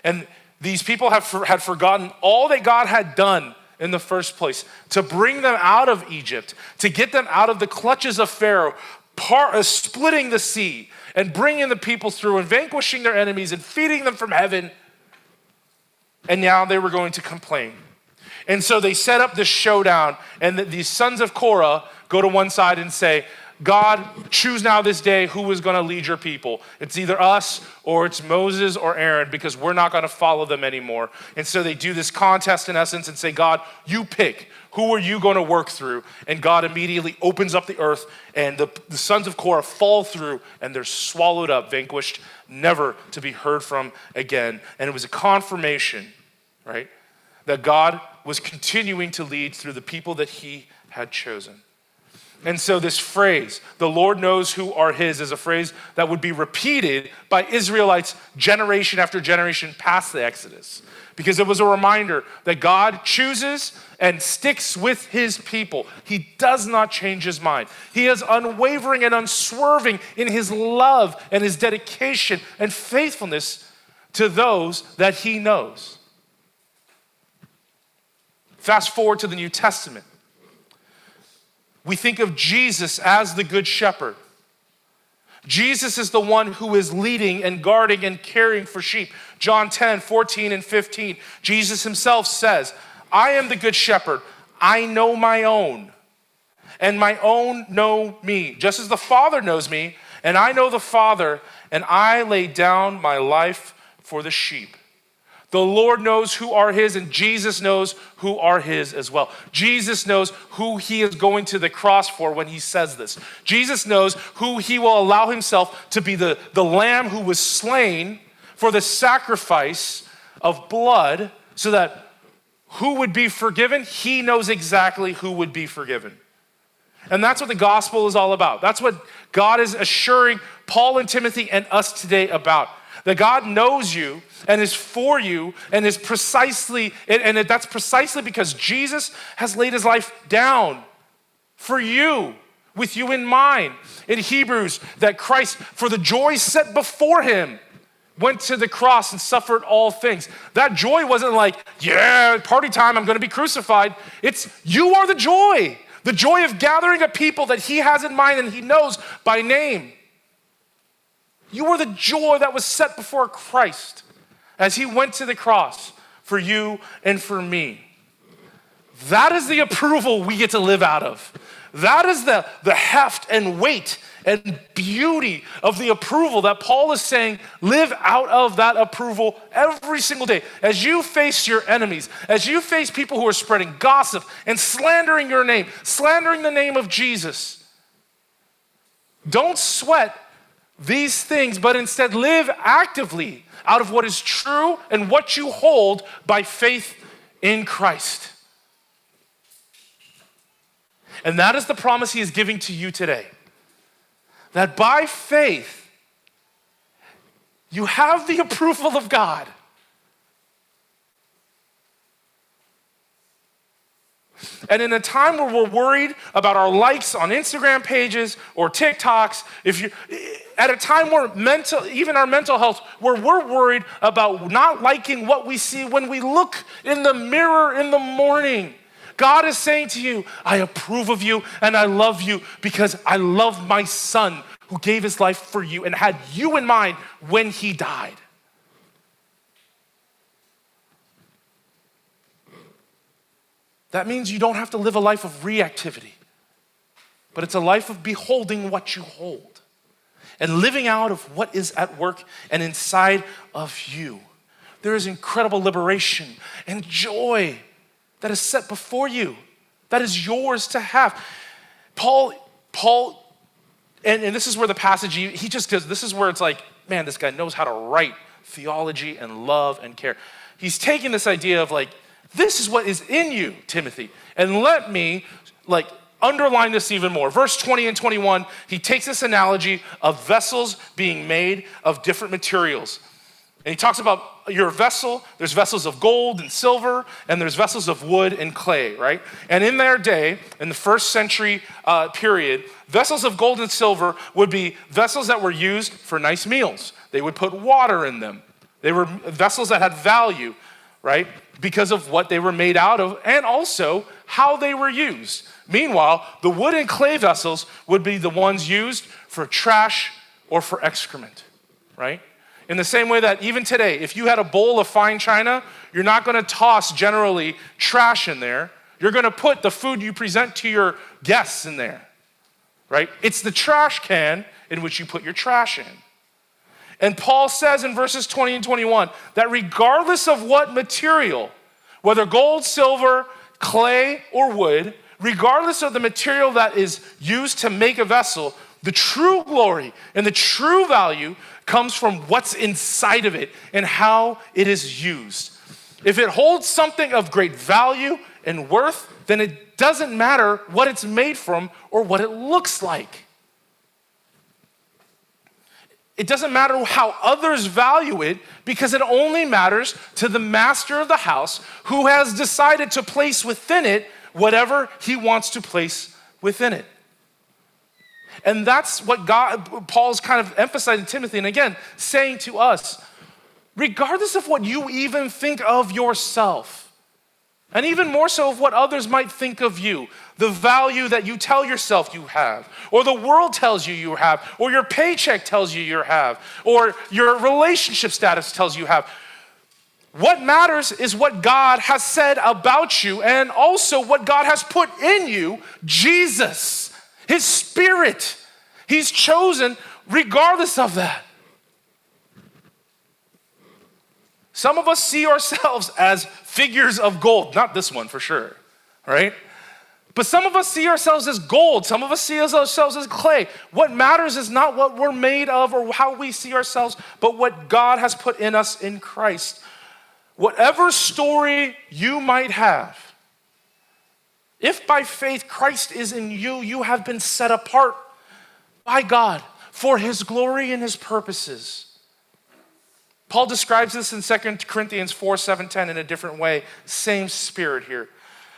And 0.05 0.25
these 0.61 0.81
people 0.81 1.09
have 1.09 1.25
for, 1.25 1.43
had 1.43 1.61
forgotten 1.61 2.11
all 2.21 2.47
that 2.49 2.63
God 2.63 2.87
had 2.87 3.15
done 3.15 3.53
in 3.79 3.91
the 3.91 3.99
first 3.99 4.37
place 4.37 4.65
to 4.89 5.03
bring 5.03 5.41
them 5.41 5.55
out 5.59 5.89
of 5.89 6.09
Egypt, 6.11 6.53
to 6.79 6.89
get 6.89 7.11
them 7.11 7.27
out 7.29 7.49
of 7.49 7.59
the 7.59 7.67
clutches 7.67 8.19
of 8.19 8.29
Pharaoh, 8.29 8.73
part, 9.15 9.55
uh, 9.55 9.63
splitting 9.63 10.29
the 10.29 10.39
sea 10.39 10.89
and 11.15 11.33
bringing 11.33 11.69
the 11.69 11.75
people 11.75 12.11
through 12.11 12.37
and 12.37 12.47
vanquishing 12.47 13.03
their 13.03 13.15
enemies 13.15 13.51
and 13.51 13.61
feeding 13.61 14.03
them 14.03 14.15
from 14.15 14.31
heaven. 14.31 14.71
And 16.29 16.41
now 16.41 16.65
they 16.65 16.79
were 16.79 16.89
going 16.89 17.11
to 17.13 17.21
complain. 17.21 17.73
And 18.47 18.63
so 18.63 18.79
they 18.79 18.93
set 18.93 19.19
up 19.19 19.33
this 19.33 19.47
showdown, 19.47 20.15
and 20.39 20.57
the, 20.57 20.63
these 20.63 20.87
sons 20.87 21.19
of 21.19 21.33
Korah 21.33 21.83
go 22.07 22.21
to 22.21 22.27
one 22.27 22.49
side 22.49 22.79
and 22.79 22.91
say, 22.91 23.25
God, 23.63 24.29
choose 24.29 24.61
now 24.61 24.83
this 24.83 25.01
day 25.01 25.25
who 25.25 25.49
is 25.51 25.61
going 25.61 25.75
to 25.75 25.81
lead 25.81 26.05
your 26.05 26.17
people. 26.17 26.61
It's 26.79 26.97
either 26.97 27.19
us 27.19 27.65
or 27.83 28.05
it's 28.05 28.23
Moses 28.23 28.77
or 28.77 28.95
Aaron 28.95 29.31
because 29.31 29.57
we're 29.57 29.73
not 29.73 29.91
going 29.91 30.03
to 30.03 30.07
follow 30.07 30.45
them 30.45 30.63
anymore. 30.63 31.09
And 31.35 31.45
so 31.45 31.63
they 31.63 31.73
do 31.73 31.93
this 31.93 32.11
contest 32.11 32.69
in 32.69 32.75
essence 32.75 33.07
and 33.07 33.17
say, 33.17 33.31
God, 33.31 33.61
you 33.85 34.05
pick. 34.05 34.49
Who 34.73 34.93
are 34.93 34.99
you 34.99 35.19
going 35.19 35.37
to 35.37 35.41
work 35.41 35.69
through? 35.69 36.03
And 36.27 36.39
God 36.39 36.65
immediately 36.65 37.17
opens 37.19 37.55
up 37.55 37.65
the 37.65 37.79
earth, 37.79 38.05
and 38.35 38.59
the, 38.59 38.67
the 38.89 38.97
sons 38.97 39.25
of 39.25 39.35
Korah 39.35 39.63
fall 39.63 40.03
through, 40.03 40.39
and 40.61 40.75
they're 40.75 40.83
swallowed 40.83 41.49
up, 41.49 41.71
vanquished, 41.71 42.19
never 42.47 42.95
to 43.09 43.19
be 43.19 43.31
heard 43.31 43.63
from 43.63 43.91
again. 44.13 44.61
And 44.77 44.87
it 44.87 44.93
was 44.93 45.03
a 45.03 45.09
confirmation, 45.09 46.13
right, 46.63 46.89
that 47.45 47.63
God 47.63 47.99
was 48.23 48.39
continuing 48.39 49.09
to 49.11 49.23
lead 49.23 49.55
through 49.55 49.73
the 49.73 49.81
people 49.81 50.13
that 50.15 50.29
he 50.29 50.67
had 50.89 51.09
chosen. 51.09 51.63
And 52.45 52.59
so, 52.59 52.79
this 52.79 52.99
phrase, 52.99 53.61
the 53.77 53.89
Lord 53.89 54.19
knows 54.19 54.53
who 54.53 54.71
are 54.73 54.93
his, 54.93 55.19
is 55.19 55.31
a 55.31 55.37
phrase 55.37 55.73
that 55.95 56.07
would 56.07 56.21
be 56.21 56.31
repeated 56.31 57.09
by 57.29 57.43
Israelites 57.45 58.15
generation 58.35 58.99
after 58.99 59.19
generation 59.19 59.73
past 59.77 60.13
the 60.13 60.23
Exodus. 60.23 60.83
Because 61.15 61.39
it 61.39 61.47
was 61.47 61.59
a 61.59 61.65
reminder 61.65 62.23
that 62.43 62.59
God 62.59 63.03
chooses 63.03 63.73
and 63.99 64.21
sticks 64.21 64.77
with 64.77 65.07
his 65.07 65.39
people. 65.39 65.87
He 66.03 66.27
does 66.37 66.67
not 66.67 66.91
change 66.91 67.23
his 67.23 67.41
mind. 67.41 67.69
He 67.91 68.05
is 68.05 68.23
unwavering 68.27 69.03
and 69.03 69.15
unswerving 69.15 69.99
in 70.15 70.31
his 70.31 70.51
love 70.51 71.21
and 71.31 71.43
his 71.43 71.55
dedication 71.55 72.39
and 72.59 72.71
faithfulness 72.71 73.71
to 74.13 74.29
those 74.29 74.83
that 74.97 75.15
he 75.15 75.39
knows. 75.39 75.97
Fast 78.57 78.93
forward 78.93 79.17
to 79.19 79.27
the 79.27 79.35
New 79.35 79.49
Testament. 79.49 80.05
We 81.87 81.95
think 81.95 82.19
of 82.19 82.35
Jesus 82.35 82.99
as 82.99 83.33
the 83.33 83.45
Good 83.45 83.65
Shepherd. 83.65 84.15
Jesus 85.45 85.97
is 85.97 86.11
the 86.11 86.19
one 86.19 86.51
who 86.51 86.75
is 86.75 86.93
leading 86.93 87.45
and 87.45 87.63
guarding 87.63 88.03
and 88.03 88.21
caring 88.21 88.65
for 88.65 88.81
sheep. 88.81 89.09
John 89.39 89.69
10, 89.69 90.01
14, 90.01 90.51
and 90.51 90.63
15. 90.63 91.15
Jesus 91.41 91.83
himself 91.83 92.27
says, 92.27 92.73
I 93.09 93.31
am 93.31 93.47
the 93.47 93.55
Good 93.55 93.75
Shepherd. 93.75 94.21
I 94.59 94.85
know 94.85 95.15
my 95.15 95.43
own, 95.43 95.93
and 96.81 96.99
my 96.99 97.17
own 97.19 97.65
know 97.69 98.17
me, 98.21 98.55
just 98.55 98.81
as 98.81 98.89
the 98.89 98.97
Father 98.97 99.41
knows 99.41 99.69
me, 99.69 99.95
and 100.23 100.37
I 100.37 100.51
know 100.51 100.69
the 100.69 100.81
Father, 100.81 101.39
and 101.71 101.85
I 101.87 102.23
lay 102.23 102.47
down 102.47 103.01
my 103.01 103.17
life 103.17 103.73
for 103.99 104.21
the 104.21 104.31
sheep. 104.31 104.75
The 105.49 105.59
Lord 105.59 106.01
knows 106.01 106.35
who 106.35 106.51
are 106.51 106.73
His, 106.73 106.95
and 106.95 107.09
Jesus 107.09 107.61
knows 107.61 107.95
who 108.17 108.37
are 108.37 108.59
His 108.59 108.93
as 108.93 109.09
well. 109.09 109.31
Jesus 109.51 110.05
knows 110.05 110.31
who 110.51 110.77
He 110.77 111.01
is 111.01 111.15
going 111.15 111.45
to 111.45 111.59
the 111.59 111.69
cross 111.69 112.09
for 112.09 112.33
when 112.33 112.47
He 112.47 112.59
says 112.59 112.97
this. 112.97 113.17
Jesus 113.45 113.85
knows 113.85 114.15
who 114.35 114.57
He 114.57 114.77
will 114.77 114.99
allow 114.99 115.29
Himself 115.29 115.89
to 115.91 116.01
be 116.01 116.15
the, 116.15 116.37
the 116.53 116.65
Lamb 116.65 117.09
who 117.09 117.21
was 117.21 117.39
slain 117.39 118.19
for 118.55 118.71
the 118.71 118.81
sacrifice 118.81 120.07
of 120.41 120.67
blood 120.67 121.31
so 121.55 121.71
that 121.71 122.07
who 122.71 122.95
would 122.95 123.13
be 123.13 123.29
forgiven? 123.29 123.83
He 123.83 124.21
knows 124.21 124.49
exactly 124.49 125.13
who 125.13 125.31
would 125.31 125.53
be 125.53 125.65
forgiven. 125.65 126.17
And 127.09 127.23
that's 127.23 127.39
what 127.39 127.47
the 127.47 127.55
gospel 127.55 128.07
is 128.07 128.15
all 128.15 128.33
about. 128.33 128.61
That's 128.61 128.81
what 128.81 129.01
God 129.31 129.61
is 129.61 129.73
assuring 129.73 130.41
Paul 130.65 130.97
and 130.97 131.07
Timothy 131.07 131.49
and 131.49 131.65
us 131.71 132.01
today 132.01 132.27
about 132.27 132.67
that 133.07 133.15
God 133.15 133.47
knows 133.47 133.95
you 133.95 134.21
and 134.49 134.59
is 134.59 134.73
for 134.73 135.17
you 135.17 135.53
and 135.71 135.85
is 135.85 135.97
precisely, 135.97 136.93
and 137.07 137.37
that's 137.47 137.65
precisely 137.65 138.21
because 138.21 138.53
Jesus 138.53 139.11
has 139.37 139.55
laid 139.55 139.71
his 139.71 139.85
life 139.85 140.11
down 140.27 140.83
for 141.55 141.79
you, 141.79 142.35
with 142.75 142.97
you 142.97 143.13
in 143.13 143.23
mind. 143.23 143.75
In 144.09 144.19
Hebrews, 144.19 144.81
that 144.99 145.17
Christ, 145.17 145.55
for 145.55 145.87
the 145.87 145.97
joy 145.97 146.35
set 146.35 146.73
before 146.73 147.21
him, 147.21 147.61
went 148.19 148.41
to 148.41 148.57
the 148.57 148.67
cross 148.67 149.13
and 149.13 149.21
suffered 149.21 149.63
all 149.63 149.89
things. 149.89 150.27
That 150.53 150.73
joy 150.73 151.07
wasn't 151.07 151.31
like, 151.31 151.55
yeah, 151.79 152.37
party 152.43 152.67
time, 152.67 152.97
I'm 152.97 153.05
gonna 153.05 153.19
be 153.19 153.29
crucified. 153.29 153.95
It's 154.21 154.49
you 154.65 154.95
are 154.95 155.07
the 155.07 155.15
joy, 155.15 155.77
the 156.03 156.11
joy 156.11 156.43
of 156.43 156.59
gathering 156.59 157.01
a 157.01 157.07
people 157.07 157.45
that 157.45 157.59
he 157.59 157.77
has 157.77 158.03
in 158.03 158.13
mind 158.13 158.39
and 158.39 158.49
he 158.49 158.59
knows 158.59 158.97
by 159.23 159.41
name. 159.41 159.93
You 161.51 161.65
were 161.65 161.77
the 161.77 161.85
joy 161.85 162.37
that 162.39 162.53
was 162.53 162.65
set 162.65 162.95
before 162.95 163.27
Christ 163.27 164.03
as 164.59 164.75
he 164.75 164.85
went 164.85 165.13
to 165.13 165.25
the 165.25 165.35
cross 165.35 165.93
for 166.23 166.37
you 166.37 166.79
and 167.03 167.21
for 167.21 167.41
me. 167.41 167.81
That 169.09 169.31
is 169.31 169.47
the 169.47 169.59
approval 169.59 170.23
we 170.23 170.37
get 170.37 170.51
to 170.51 170.59
live 170.59 170.83
out 170.83 171.03
of. 171.03 171.31
That 171.73 172.05
is 172.05 172.25
the, 172.25 172.45
the 172.63 172.73
heft 172.73 173.27
and 173.29 173.59
weight 173.59 173.99
and 174.25 174.59
beauty 174.73 175.43
of 175.63 175.77
the 175.77 175.89
approval 175.89 176.41
that 176.41 176.59
Paul 176.59 176.91
is 176.91 177.01
saying, 177.01 177.39
live 177.61 177.93
out 177.99 178.27
of 178.29 178.57
that 178.57 178.75
approval 178.75 179.39
every 179.51 180.01
single 180.01 180.25
day. 180.25 180.41
As 180.61 180.83
you 180.83 181.03
face 181.03 181.47
your 181.47 181.67
enemies, 181.69 182.09
as 182.27 182.45
you 182.45 182.59
face 182.59 182.91
people 182.91 183.19
who 183.19 183.27
are 183.27 183.33
spreading 183.33 183.75
gossip 183.79 184.23
and 184.45 184.59
slandering 184.59 185.29
your 185.29 185.45
name, 185.45 185.67
slandering 185.83 186.41
the 186.41 186.51
name 186.51 186.75
of 186.75 186.89
Jesus, 186.89 187.63
don't 189.29 189.57
sweat 189.57 190.15
these 190.79 191.23
things, 191.23 191.57
but 191.59 191.75
instead 191.75 192.13
live 192.13 192.49
actively 192.57 193.45
out 193.65 193.81
of 193.81 193.91
what 193.91 194.05
is 194.05 194.21
true 194.21 194.77
and 194.89 195.09
what 195.09 195.35
you 195.35 195.51
hold 195.51 196.03
by 196.25 196.43
faith 196.43 196.95
in 197.41 197.65
Christ. 197.65 198.31
And 201.23 201.37
that 201.39 201.55
is 201.55 201.65
the 201.65 201.75
promise 201.75 202.13
he 202.13 202.21
is 202.21 202.31
giving 202.31 202.59
to 202.59 202.73
you 202.73 202.91
today. 202.91 203.25
That 204.53 204.77
by 204.77 205.05
faith, 205.05 205.89
you 207.69 207.85
have 207.85 208.27
the 208.27 208.39
approval 208.39 208.95
of 208.95 209.09
God. 209.09 209.47
And 214.69 214.81
in 214.81 214.93
a 214.93 214.99
time 214.99 215.37
where 215.37 215.53
we're 215.53 215.69
worried 215.69 216.15
about 216.33 216.57
our 216.57 216.69
likes 216.69 217.15
on 217.15 217.29
Instagram 217.29 217.83
pages 217.83 218.37
or 218.55 218.69
TikToks, 218.69 219.43
if 219.63 219.81
you 219.81 219.91
at 220.57 220.69
a 220.69 220.75
time 220.75 221.11
where 221.11 221.33
mental 221.35 221.85
even 221.85 222.17
our 222.17 222.27
mental 222.27 222.57
health 222.57 222.79
where 222.99 223.15
we're 223.15 223.45
worried 223.47 223.83
about 224.01 224.51
not 224.51 224.81
liking 224.81 225.27
what 225.27 225.45
we 225.45 225.57
see 225.57 225.85
when 225.85 226.09
we 226.09 226.19
look 226.19 226.63
in 226.83 227.03
the 227.03 227.13
mirror 227.13 227.79
in 227.79 227.91
the 227.91 227.99
morning. 227.99 228.73
God 229.17 229.45
is 229.45 229.57
saying 229.57 229.89
to 229.89 230.01
you, 230.01 230.25
I 230.45 230.57
approve 230.57 231.09
of 231.09 231.23
you 231.23 231.43
and 231.61 231.75
I 231.75 231.85
love 231.85 232.21
you 232.21 232.41
because 232.61 232.95
I 233.05 233.17
love 233.17 233.67
my 233.67 233.83
son 233.83 234.43
who 234.67 234.77
gave 234.79 235.03
his 235.03 235.19
life 235.19 235.37
for 235.37 235.63
you 235.63 235.85
and 235.85 235.95
had 235.95 236.17
you 236.33 236.57
in 236.57 236.65
mind 236.65 236.97
when 237.27 237.49
he 237.49 237.73
died. 237.73 238.13
That 243.97 244.05
means 244.05 244.31
you 244.31 244.37
don't 244.37 244.57
have 244.57 244.69
to 244.69 244.77
live 244.77 244.93
a 244.93 244.99
life 244.99 245.25
of 245.25 245.31
reactivity, 245.41 246.11
but 247.33 247.43
it's 247.43 247.55
a 247.55 247.59
life 247.59 247.89
of 247.89 248.03
beholding 248.03 248.69
what 248.69 248.95
you 248.95 249.01
hold 249.01 249.61
and 250.39 250.59
living 250.59 250.85
out 250.85 251.09
of 251.09 251.35
what 251.35 251.55
is 251.55 251.71
at 251.71 251.97
work 251.97 252.23
and 252.51 252.61
inside 252.61 253.23
of 253.55 253.75
you. 253.87 254.19
There 254.83 254.93
is 254.93 255.07
incredible 255.07 255.63
liberation 255.63 256.27
and 256.67 256.83
joy 256.83 257.57
that 258.19 258.29
is 258.29 258.39
set 258.39 258.67
before 258.67 259.07
you, 259.07 259.35
that 259.89 260.03
is 260.03 260.27
yours 260.27 260.67
to 260.67 260.79
have. 260.79 261.19
Paul, 261.95 262.33
Paul, 262.71 263.33
and, 264.05 264.21
and 264.21 264.35
this 264.35 264.45
is 264.45 264.55
where 264.55 264.67
the 264.67 264.75
passage, 264.75 265.15
he, 265.15 265.49
just 265.49 265.71
goes, 265.71 265.87
this 265.87 266.03
is 266.03 266.13
where 266.13 266.29
it's 266.29 266.39
like, 266.39 266.61
man, 266.87 267.03
this 267.05 267.17
guy 267.17 267.31
knows 267.31 267.55
how 267.55 267.63
to 267.63 267.71
write 267.71 268.13
theology 268.43 269.17
and 269.17 269.47
love 269.47 269.79
and 269.81 269.97
care. 269.97 270.17
He's 270.59 270.77
taking 270.77 271.11
this 271.11 271.25
idea 271.25 271.63
of 271.63 271.71
like, 271.71 271.89
this 272.35 272.59
is 272.59 272.69
what 272.69 272.85
is 272.85 273.01
in 273.09 273.31
you, 273.31 273.55
Timothy. 273.67 274.09
And 274.35 274.61
let 274.61 274.91
me 274.91 275.25
like 275.67 275.87
underline 276.21 276.71
this 276.71 276.91
even 276.91 277.11
more. 277.11 277.29
Verse 277.29 277.57
20 277.57 277.87
and 277.87 277.97
21, 277.97 278.45
he 278.67 278.79
takes 278.79 279.05
this 279.05 279.23
analogy 279.23 279.81
of 280.01 280.25
vessels 280.25 280.77
being 280.95 281.27
made 281.27 281.65
of 281.83 282.03
different 282.03 282.31
materials. 282.31 282.99
And 283.65 283.73
he 283.73 283.75
talks 283.75 283.99
about 283.99 284.23
your 284.47 284.69
vessel, 284.69 285.25
there's 285.37 285.51
vessels 285.51 285.85
of 285.85 285.99
gold 285.99 286.39
and 286.39 286.49
silver, 286.49 287.05
and 287.27 287.41
there's 287.41 287.55
vessels 287.55 287.89
of 287.89 288.01
wood 288.01 288.31
and 288.31 288.55
clay, 288.55 288.95
right? 288.95 289.21
And 289.49 289.61
in 289.61 289.75
their 289.75 289.97
day, 289.97 290.39
in 290.61 290.69
the 290.69 290.75
first 290.75 291.09
century 291.09 291.61
uh, 291.83 292.07
period, 292.09 292.63
vessels 292.87 293.25
of 293.25 293.35
gold 293.35 293.59
and 293.59 293.69
silver 293.69 294.15
would 294.33 294.49
be 294.49 294.77
vessels 294.89 295.27
that 295.27 295.41
were 295.41 295.51
used 295.51 295.91
for 295.91 296.17
nice 296.17 296.47
meals. 296.47 296.93
They 297.11 297.21
would 297.21 297.35
put 297.35 297.51
water 297.51 298.05
in 298.05 298.21
them. 298.21 298.41
They 298.81 298.93
were 298.93 299.03
vessels 299.03 299.67
that 299.67 299.81
had 299.81 299.95
value, 299.95 300.55
right? 301.01 301.27
Because 301.59 301.91
of 301.91 302.09
what 302.09 302.29
they 302.29 302.39
were 302.39 302.51
made 302.51 302.77
out 302.77 302.99
of 302.99 303.19
and 303.25 303.45
also 303.45 304.05
how 304.25 304.57
they 304.57 304.73
were 304.73 304.89
used. 304.89 305.47
Meanwhile, 305.67 306.25
the 306.41 306.49
wood 306.49 306.73
and 306.73 306.87
clay 306.87 307.17
vessels 307.17 307.65
would 307.87 308.03
be 308.03 308.17
the 308.17 308.29
ones 308.29 308.69
used 308.69 309.05
for 309.27 309.45
trash 309.45 310.11
or 310.49 310.61
for 310.61 310.83
excrement, 310.83 311.43
right? 311.97 312.21
In 312.69 312.77
the 312.77 312.83
same 312.83 313.09
way 313.09 313.19
that 313.21 313.41
even 313.41 313.63
today, 313.63 313.99
if 313.99 314.15
you 314.15 314.27
had 314.27 314.39
a 314.39 314.43
bowl 314.43 314.79
of 314.79 314.87
fine 314.87 315.19
china, 315.19 315.63
you're 315.93 316.03
not 316.03 316.25
gonna 316.25 316.43
toss 316.43 316.91
generally 316.91 317.55
trash 317.77 318.27
in 318.27 318.39
there. 318.39 318.71
You're 318.99 319.11
gonna 319.11 319.31
put 319.31 319.61
the 319.61 319.71
food 319.71 320.01
you 320.01 320.11
present 320.13 320.55
to 320.57 320.69
your 320.69 320.95
guests 321.23 321.65
in 321.65 321.77
there, 321.77 322.05
right? 322.89 323.09
It's 323.21 323.41
the 323.41 323.51
trash 323.51 323.99
can 323.99 324.45
in 324.69 324.81
which 324.81 324.99
you 324.99 325.05
put 325.05 325.23
your 325.23 325.33
trash 325.33 325.79
in. 325.79 325.85
And 326.99 327.17
Paul 327.17 327.49
says 327.49 327.83
in 327.83 327.93
verses 327.93 328.25
20 328.25 328.55
and 328.55 328.63
21 328.63 329.09
that 329.35 329.51
regardless 329.51 330.27
of 330.27 330.43
what 330.43 330.73
material, 330.73 331.51
whether 332.01 332.25
gold, 332.25 332.63
silver, 332.63 333.25
clay, 333.59 334.23
or 334.31 334.51
wood, 334.51 334.93
regardless 335.19 335.83
of 335.83 335.93
the 335.93 335.99
material 335.99 336.51
that 336.53 336.75
is 336.75 337.01
used 337.19 337.59
to 337.59 337.69
make 337.69 337.97
a 337.97 338.05
vessel, 338.05 338.55
the 338.83 338.91
true 338.91 339.43
glory 339.43 339.93
and 340.15 340.25
the 340.25 340.31
true 340.31 340.87
value 340.87 341.35
comes 341.65 341.93
from 341.93 342.19
what's 342.21 342.53
inside 342.53 343.25
of 343.25 343.35
it 343.35 343.51
and 343.73 343.85
how 343.85 344.39
it 344.53 344.67
is 344.67 345.03
used. 345.03 345.51
If 346.03 346.17
it 346.17 346.29
holds 346.29 346.67
something 346.67 347.13
of 347.13 347.31
great 347.31 347.55
value 347.55 348.17
and 348.45 348.69
worth, 348.69 349.11
then 349.25 349.41
it 349.41 349.77
doesn't 349.77 350.15
matter 350.15 350.57
what 350.71 350.87
it's 350.87 351.03
made 351.03 351.37
from 351.37 351.69
or 351.91 352.03
what 352.03 352.21
it 352.21 352.29
looks 352.29 352.81
like. 352.81 353.26
It 356.17 356.25
doesn't 356.25 356.51
matter 356.51 356.83
how 356.83 357.15
others 357.21 357.67
value 357.67 358.23
it 358.23 358.39
because 358.65 358.95
it 358.95 359.01
only 359.01 359.45
matters 359.45 359.95
to 360.15 360.27
the 360.27 360.39
master 360.39 360.99
of 360.99 361.07
the 361.07 361.17
house 361.17 361.61
who 361.85 362.07
has 362.07 362.33
decided 362.33 362.89
to 362.91 363.03
place 363.03 363.45
within 363.45 363.85
it 363.85 364.07
whatever 364.33 364.89
he 364.99 365.15
wants 365.15 365.51
to 365.51 365.61
place 365.61 366.15
within 366.41 366.73
it. 366.73 366.85
And 368.43 368.65
that's 368.65 369.05
what 369.05 369.25
God, 369.25 369.87
Paul's 369.87 370.19
kind 370.19 370.39
of 370.39 370.57
emphasizing 370.57 371.05
Timothy, 371.05 371.37
and 371.37 371.47
again, 371.47 371.75
saying 371.97 372.39
to 372.39 372.57
us, 372.57 373.01
regardless 373.75 374.35
of 374.35 374.47
what 374.47 374.63
you 374.63 374.89
even 374.89 375.29
think 375.29 375.61
of 375.61 375.91
yourself, 375.91 376.91
and 377.73 377.85
even 377.85 378.07
more 378.07 378.29
so 378.29 378.49
of 378.49 378.59
what 378.59 378.73
others 378.73 379.07
might 379.07 379.31
think 379.31 379.61
of 379.61 379.77
you, 379.77 380.07
the 380.37 380.49
value 380.49 381.07
that 381.07 381.25
you 381.25 381.37
tell 381.37 381.65
yourself 381.65 382.13
you 382.13 382.23
have, 382.27 382.67
or 382.91 383.03
the 383.03 383.13
world 383.13 383.53
tells 383.53 383.87
you 383.87 383.93
you 383.93 384.15
have, 384.15 384.41
or 384.59 384.71
your 384.71 384.83
paycheck 384.83 385.45
tells 385.45 385.73
you 385.73 385.81
you 385.81 386.01
have, 386.03 386.39
or 386.63 386.95
your 387.09 387.37
relationship 387.39 388.11
status 388.11 388.51
tells 388.51 388.77
you 388.77 388.85
have. 388.85 389.09
What 390.13 390.41
matters 390.41 390.91
is 390.91 391.15
what 391.15 391.43
God 391.43 391.79
has 391.79 392.03
said 392.03 392.39
about 392.43 393.03
you 393.03 393.21
and 393.21 393.51
also 393.51 394.03
what 394.03 394.25
God 394.25 394.45
has 394.45 394.63
put 394.63 394.89
in 394.99 395.27
you 395.27 395.61
Jesus. 395.85 396.91
His 397.27 397.43
Spirit. 397.43 398.37
He's 398.87 399.11
chosen 399.11 399.77
regardless 400.09 400.77
of 400.77 400.95
that. 400.95 401.23
Some 404.53 404.79
of 404.79 404.87
us 404.87 405.03
see 405.03 405.27
ourselves 405.27 405.91
as 405.99 406.25
figures 406.25 406.97
of 406.97 407.19
gold, 407.19 407.53
not 407.53 407.75
this 407.75 407.91
one 407.91 408.07
for 408.07 408.19
sure, 408.19 408.55
right? 409.05 409.33
But 410.17 410.25
some 410.25 410.47
of 410.47 410.55
us 410.55 410.67
see 410.67 410.87
ourselves 410.87 411.27
as 411.27 411.37
gold, 411.37 411.85
some 411.85 412.01
of 412.01 412.11
us 412.11 412.21
see 412.21 412.39
ourselves 412.41 412.97
as 412.97 413.05
clay. 413.05 413.47
What 413.69 413.91
matters 413.91 414.35
is 414.35 414.49
not 414.49 414.75
what 414.75 414.97
we're 414.97 415.11
made 415.11 415.47
of 415.47 415.75
or 415.75 415.93
how 415.93 416.15
we 416.15 416.31
see 416.31 416.55
ourselves, 416.55 416.97
but 417.19 417.37
what 417.37 417.69
God 417.69 417.99
has 417.99 418.15
put 418.15 418.39
in 418.39 418.55
us 418.55 418.81
in 418.81 418.99
Christ. 418.99 419.61
Whatever 420.35 420.91
story 420.91 421.77
you 421.91 422.19
might 422.19 422.49
have, 422.49 422.97
if 424.59 424.87
by 424.87 425.03
faith 425.03 425.45
Christ 425.47 425.91
is 425.91 426.11
in 426.13 426.31
you, 426.31 426.61
you 426.61 426.81
have 426.81 427.05
been 427.05 427.19
set 427.19 427.51
apart 427.51 427.95
by 428.85 429.03
God 429.03 429.43
for 429.71 429.99
his 429.99 430.23
glory 430.23 430.71
and 430.71 430.81
his 430.81 430.95
purposes. 430.95 431.99
Paul 433.29 433.45
describes 433.45 433.93
this 433.93 434.11
in 434.13 434.23
2 434.23 434.65
Corinthians 434.65 435.11
4 435.11 435.37
7 435.37 435.69
10 435.69 435.91
in 435.91 435.97
a 435.97 436.03
different 436.03 436.39
way. 436.39 436.63
Same 436.87 437.29
spirit 437.29 437.83
here. 437.83 438.09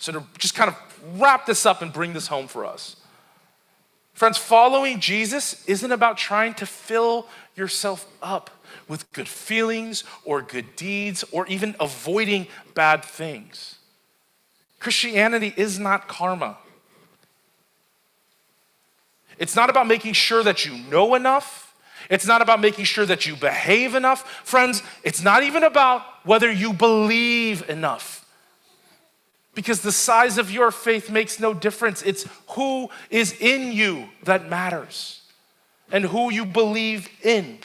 So, 0.00 0.12
to 0.12 0.24
just 0.38 0.56
kind 0.56 0.68
of 0.68 1.20
wrap 1.20 1.46
this 1.46 1.64
up 1.64 1.80
and 1.80 1.92
bring 1.92 2.12
this 2.12 2.26
home 2.26 2.48
for 2.48 2.64
us, 2.64 2.96
Friends, 4.20 4.36
following 4.36 5.00
Jesus 5.00 5.64
isn't 5.66 5.92
about 5.92 6.18
trying 6.18 6.52
to 6.52 6.66
fill 6.66 7.26
yourself 7.56 8.06
up 8.22 8.50
with 8.86 9.10
good 9.12 9.26
feelings 9.26 10.04
or 10.26 10.42
good 10.42 10.76
deeds 10.76 11.24
or 11.32 11.46
even 11.46 11.74
avoiding 11.80 12.46
bad 12.74 13.02
things. 13.02 13.76
Christianity 14.78 15.54
is 15.56 15.78
not 15.78 16.06
karma. 16.06 16.58
It's 19.38 19.56
not 19.56 19.70
about 19.70 19.86
making 19.86 20.12
sure 20.12 20.42
that 20.42 20.66
you 20.66 20.76
know 20.90 21.14
enough. 21.14 21.74
It's 22.10 22.26
not 22.26 22.42
about 22.42 22.60
making 22.60 22.84
sure 22.84 23.06
that 23.06 23.24
you 23.24 23.36
behave 23.36 23.94
enough. 23.94 24.30
Friends, 24.44 24.82
it's 25.02 25.22
not 25.22 25.44
even 25.44 25.62
about 25.62 26.02
whether 26.26 26.52
you 26.52 26.74
believe 26.74 27.66
enough. 27.70 28.19
Because 29.54 29.80
the 29.80 29.92
size 29.92 30.38
of 30.38 30.50
your 30.50 30.70
faith 30.70 31.10
makes 31.10 31.40
no 31.40 31.52
difference. 31.52 32.02
It's 32.02 32.26
who 32.50 32.88
is 33.10 33.32
in 33.40 33.72
you 33.72 34.08
that 34.24 34.48
matters 34.48 35.22
and 35.92 36.04
who 36.04 36.30
you 36.30 36.44
believe 36.44 37.08
in. 37.22 37.58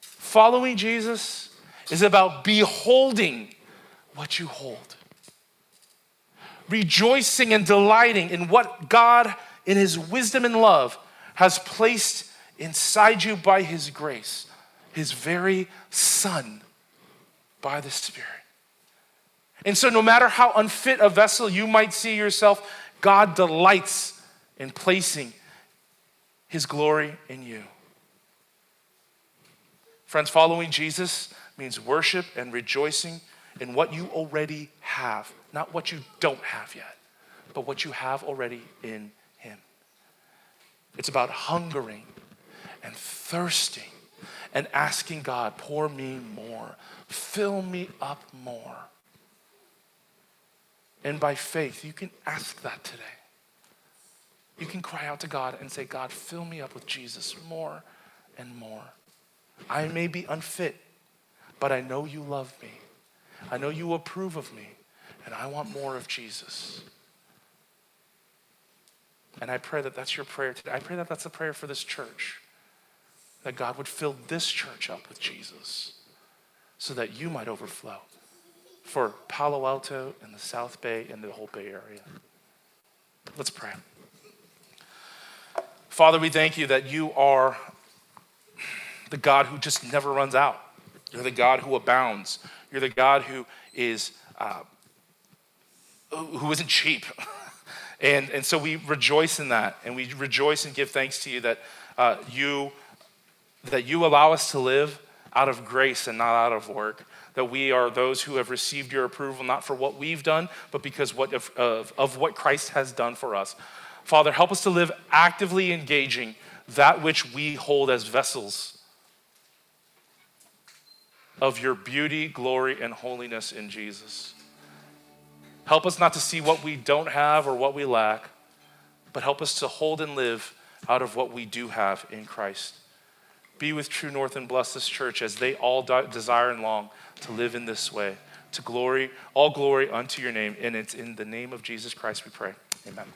Following 0.00 0.76
Jesus 0.76 1.50
is 1.90 2.02
about 2.02 2.42
beholding 2.42 3.54
what 4.14 4.38
you 4.38 4.46
hold, 4.46 4.96
rejoicing 6.68 7.52
and 7.52 7.66
delighting 7.66 8.30
in 8.30 8.48
what 8.48 8.88
God, 8.88 9.34
in 9.66 9.76
His 9.76 9.98
wisdom 9.98 10.44
and 10.44 10.60
love, 10.60 10.98
has 11.34 11.58
placed 11.60 12.30
inside 12.58 13.24
you 13.24 13.36
by 13.36 13.62
His 13.62 13.90
grace, 13.90 14.46
His 14.92 15.12
very 15.12 15.68
Son, 15.90 16.62
by 17.60 17.80
the 17.80 17.90
Spirit. 17.90 18.41
And 19.64 19.78
so, 19.78 19.88
no 19.88 20.02
matter 20.02 20.28
how 20.28 20.52
unfit 20.54 21.00
a 21.00 21.08
vessel 21.08 21.48
you 21.48 21.66
might 21.66 21.92
see 21.92 22.16
yourself, 22.16 22.68
God 23.00 23.34
delights 23.34 24.20
in 24.58 24.70
placing 24.70 25.32
His 26.48 26.66
glory 26.66 27.16
in 27.28 27.42
you. 27.42 27.62
Friends, 30.04 30.30
following 30.30 30.70
Jesus 30.70 31.32
means 31.56 31.80
worship 31.80 32.26
and 32.36 32.52
rejoicing 32.52 33.20
in 33.60 33.74
what 33.74 33.92
you 33.92 34.06
already 34.12 34.70
have, 34.80 35.32
not 35.52 35.72
what 35.72 35.92
you 35.92 36.00
don't 36.20 36.42
have 36.42 36.74
yet, 36.74 36.96
but 37.54 37.66
what 37.66 37.84
you 37.84 37.92
have 37.92 38.22
already 38.22 38.62
in 38.82 39.12
Him. 39.38 39.58
It's 40.98 41.08
about 41.08 41.30
hungering 41.30 42.04
and 42.82 42.94
thirsting 42.94 43.90
and 44.54 44.66
asking 44.74 45.22
God, 45.22 45.56
pour 45.56 45.88
me 45.88 46.18
more, 46.34 46.76
fill 47.08 47.62
me 47.62 47.88
up 48.00 48.22
more. 48.44 48.76
And 51.04 51.18
by 51.18 51.34
faith, 51.34 51.84
you 51.84 51.92
can 51.92 52.10
ask 52.26 52.62
that 52.62 52.84
today. 52.84 53.02
You 54.58 54.66
can 54.66 54.82
cry 54.82 55.06
out 55.06 55.20
to 55.20 55.26
God 55.26 55.56
and 55.60 55.70
say, 55.70 55.84
God, 55.84 56.12
fill 56.12 56.44
me 56.44 56.60
up 56.60 56.74
with 56.74 56.86
Jesus 56.86 57.34
more 57.48 57.82
and 58.38 58.56
more. 58.56 58.84
I 59.68 59.88
may 59.88 60.06
be 60.06 60.24
unfit, 60.28 60.76
but 61.58 61.72
I 61.72 61.80
know 61.80 62.04
you 62.04 62.20
love 62.20 62.54
me. 62.62 62.70
I 63.50 63.58
know 63.58 63.70
you 63.70 63.92
approve 63.94 64.36
of 64.36 64.54
me, 64.54 64.68
and 65.24 65.34
I 65.34 65.46
want 65.46 65.72
more 65.72 65.96
of 65.96 66.06
Jesus. 66.06 66.82
And 69.40 69.50
I 69.50 69.58
pray 69.58 69.82
that 69.82 69.96
that's 69.96 70.16
your 70.16 70.26
prayer 70.26 70.52
today. 70.52 70.72
I 70.72 70.78
pray 70.78 70.94
that 70.96 71.08
that's 71.08 71.26
a 71.26 71.30
prayer 71.30 71.52
for 71.52 71.66
this 71.66 71.82
church, 71.82 72.40
that 73.42 73.56
God 73.56 73.76
would 73.78 73.88
fill 73.88 74.14
this 74.28 74.48
church 74.48 74.88
up 74.90 75.08
with 75.08 75.18
Jesus 75.18 75.94
so 76.78 76.94
that 76.94 77.18
you 77.18 77.30
might 77.30 77.48
overflow 77.48 77.98
for 78.82 79.14
Palo 79.28 79.66
Alto 79.66 80.14
and 80.22 80.34
the 80.34 80.38
South 80.38 80.80
Bay 80.80 81.06
and 81.10 81.22
the 81.22 81.30
whole 81.30 81.48
Bay 81.52 81.66
Area. 81.66 82.00
Let's 83.36 83.50
pray. 83.50 83.72
Father, 85.88 86.18
we 86.18 86.28
thank 86.28 86.56
you 86.56 86.66
that 86.66 86.90
you 86.90 87.12
are 87.12 87.56
the 89.10 89.16
God 89.16 89.46
who 89.46 89.58
just 89.58 89.92
never 89.92 90.10
runs 90.12 90.34
out. 90.34 90.60
You're 91.12 91.22
the 91.22 91.30
God 91.30 91.60
who 91.60 91.74
abounds. 91.74 92.38
You're 92.70 92.80
the 92.80 92.88
God 92.88 93.22
who 93.22 93.46
is 93.74 94.12
uh, 94.38 94.60
who 96.10 96.50
isn't 96.50 96.68
cheap. 96.68 97.04
and, 98.00 98.30
and 98.30 98.44
so 98.44 98.58
we 98.58 98.76
rejoice 98.76 99.38
in 99.38 99.50
that, 99.50 99.76
and 99.84 99.94
we 99.94 100.12
rejoice 100.14 100.64
and 100.64 100.74
give 100.74 100.90
thanks 100.90 101.22
to 101.24 101.30
you 101.30 101.40
that 101.40 101.58
uh, 101.98 102.16
you 102.30 102.72
that 103.64 103.84
you 103.84 104.04
allow 104.04 104.32
us 104.32 104.50
to 104.50 104.58
live 104.58 104.98
out 105.34 105.48
of 105.48 105.64
grace 105.64 106.06
and 106.06 106.18
not 106.18 106.34
out 106.34 106.52
of 106.52 106.68
work 106.68 107.06
that 107.34 107.46
we 107.46 107.72
are 107.72 107.90
those 107.90 108.22
who 108.22 108.36
have 108.36 108.50
received 108.50 108.92
your 108.92 109.04
approval, 109.04 109.44
not 109.44 109.64
for 109.64 109.74
what 109.74 109.98
we've 109.98 110.22
done, 110.22 110.48
but 110.70 110.82
because 110.82 111.14
what 111.14 111.32
of, 111.32 111.50
of, 111.56 111.92
of 111.96 112.18
what 112.18 112.34
Christ 112.34 112.70
has 112.70 112.92
done 112.92 113.14
for 113.14 113.34
us. 113.34 113.56
Father, 114.04 114.32
help 114.32 114.52
us 114.52 114.62
to 114.64 114.70
live 114.70 114.92
actively 115.10 115.72
engaging 115.72 116.34
that 116.68 117.02
which 117.02 117.32
we 117.32 117.54
hold 117.54 117.90
as 117.90 118.04
vessels 118.04 118.78
of 121.40 121.60
your 121.60 121.74
beauty, 121.74 122.28
glory, 122.28 122.80
and 122.80 122.92
holiness 122.92 123.52
in 123.52 123.70
Jesus. 123.70 124.34
Help 125.64 125.86
us 125.86 125.98
not 125.98 126.12
to 126.12 126.20
see 126.20 126.40
what 126.40 126.62
we 126.62 126.76
don't 126.76 127.08
have 127.08 127.46
or 127.46 127.54
what 127.54 127.74
we 127.74 127.84
lack, 127.84 128.28
but 129.12 129.22
help 129.22 129.40
us 129.40 129.58
to 129.60 129.68
hold 129.68 130.00
and 130.00 130.14
live 130.14 130.54
out 130.88 131.02
of 131.02 131.16
what 131.16 131.32
we 131.32 131.44
do 131.44 131.68
have 131.68 132.06
in 132.10 132.24
Christ. 132.24 132.74
Be 133.62 133.72
with 133.72 133.88
True 133.88 134.10
North 134.10 134.34
and 134.34 134.48
bless 134.48 134.74
this 134.74 134.88
church 134.88 135.22
as 135.22 135.36
they 135.36 135.54
all 135.54 135.82
desire 135.84 136.50
and 136.50 136.62
long 136.62 136.90
to 137.20 137.30
live 137.30 137.54
in 137.54 137.64
this 137.64 137.92
way, 137.92 138.16
to 138.50 138.62
glory, 138.62 139.08
all 139.34 139.50
glory 139.50 139.88
unto 139.88 140.20
your 140.20 140.32
name. 140.32 140.56
And 140.60 140.74
it's 140.74 140.94
in 140.94 141.14
the 141.14 141.24
name 141.24 141.52
of 141.52 141.62
Jesus 141.62 141.94
Christ 141.94 142.24
we 142.24 142.32
pray. 142.32 142.54
Amen. 142.88 143.12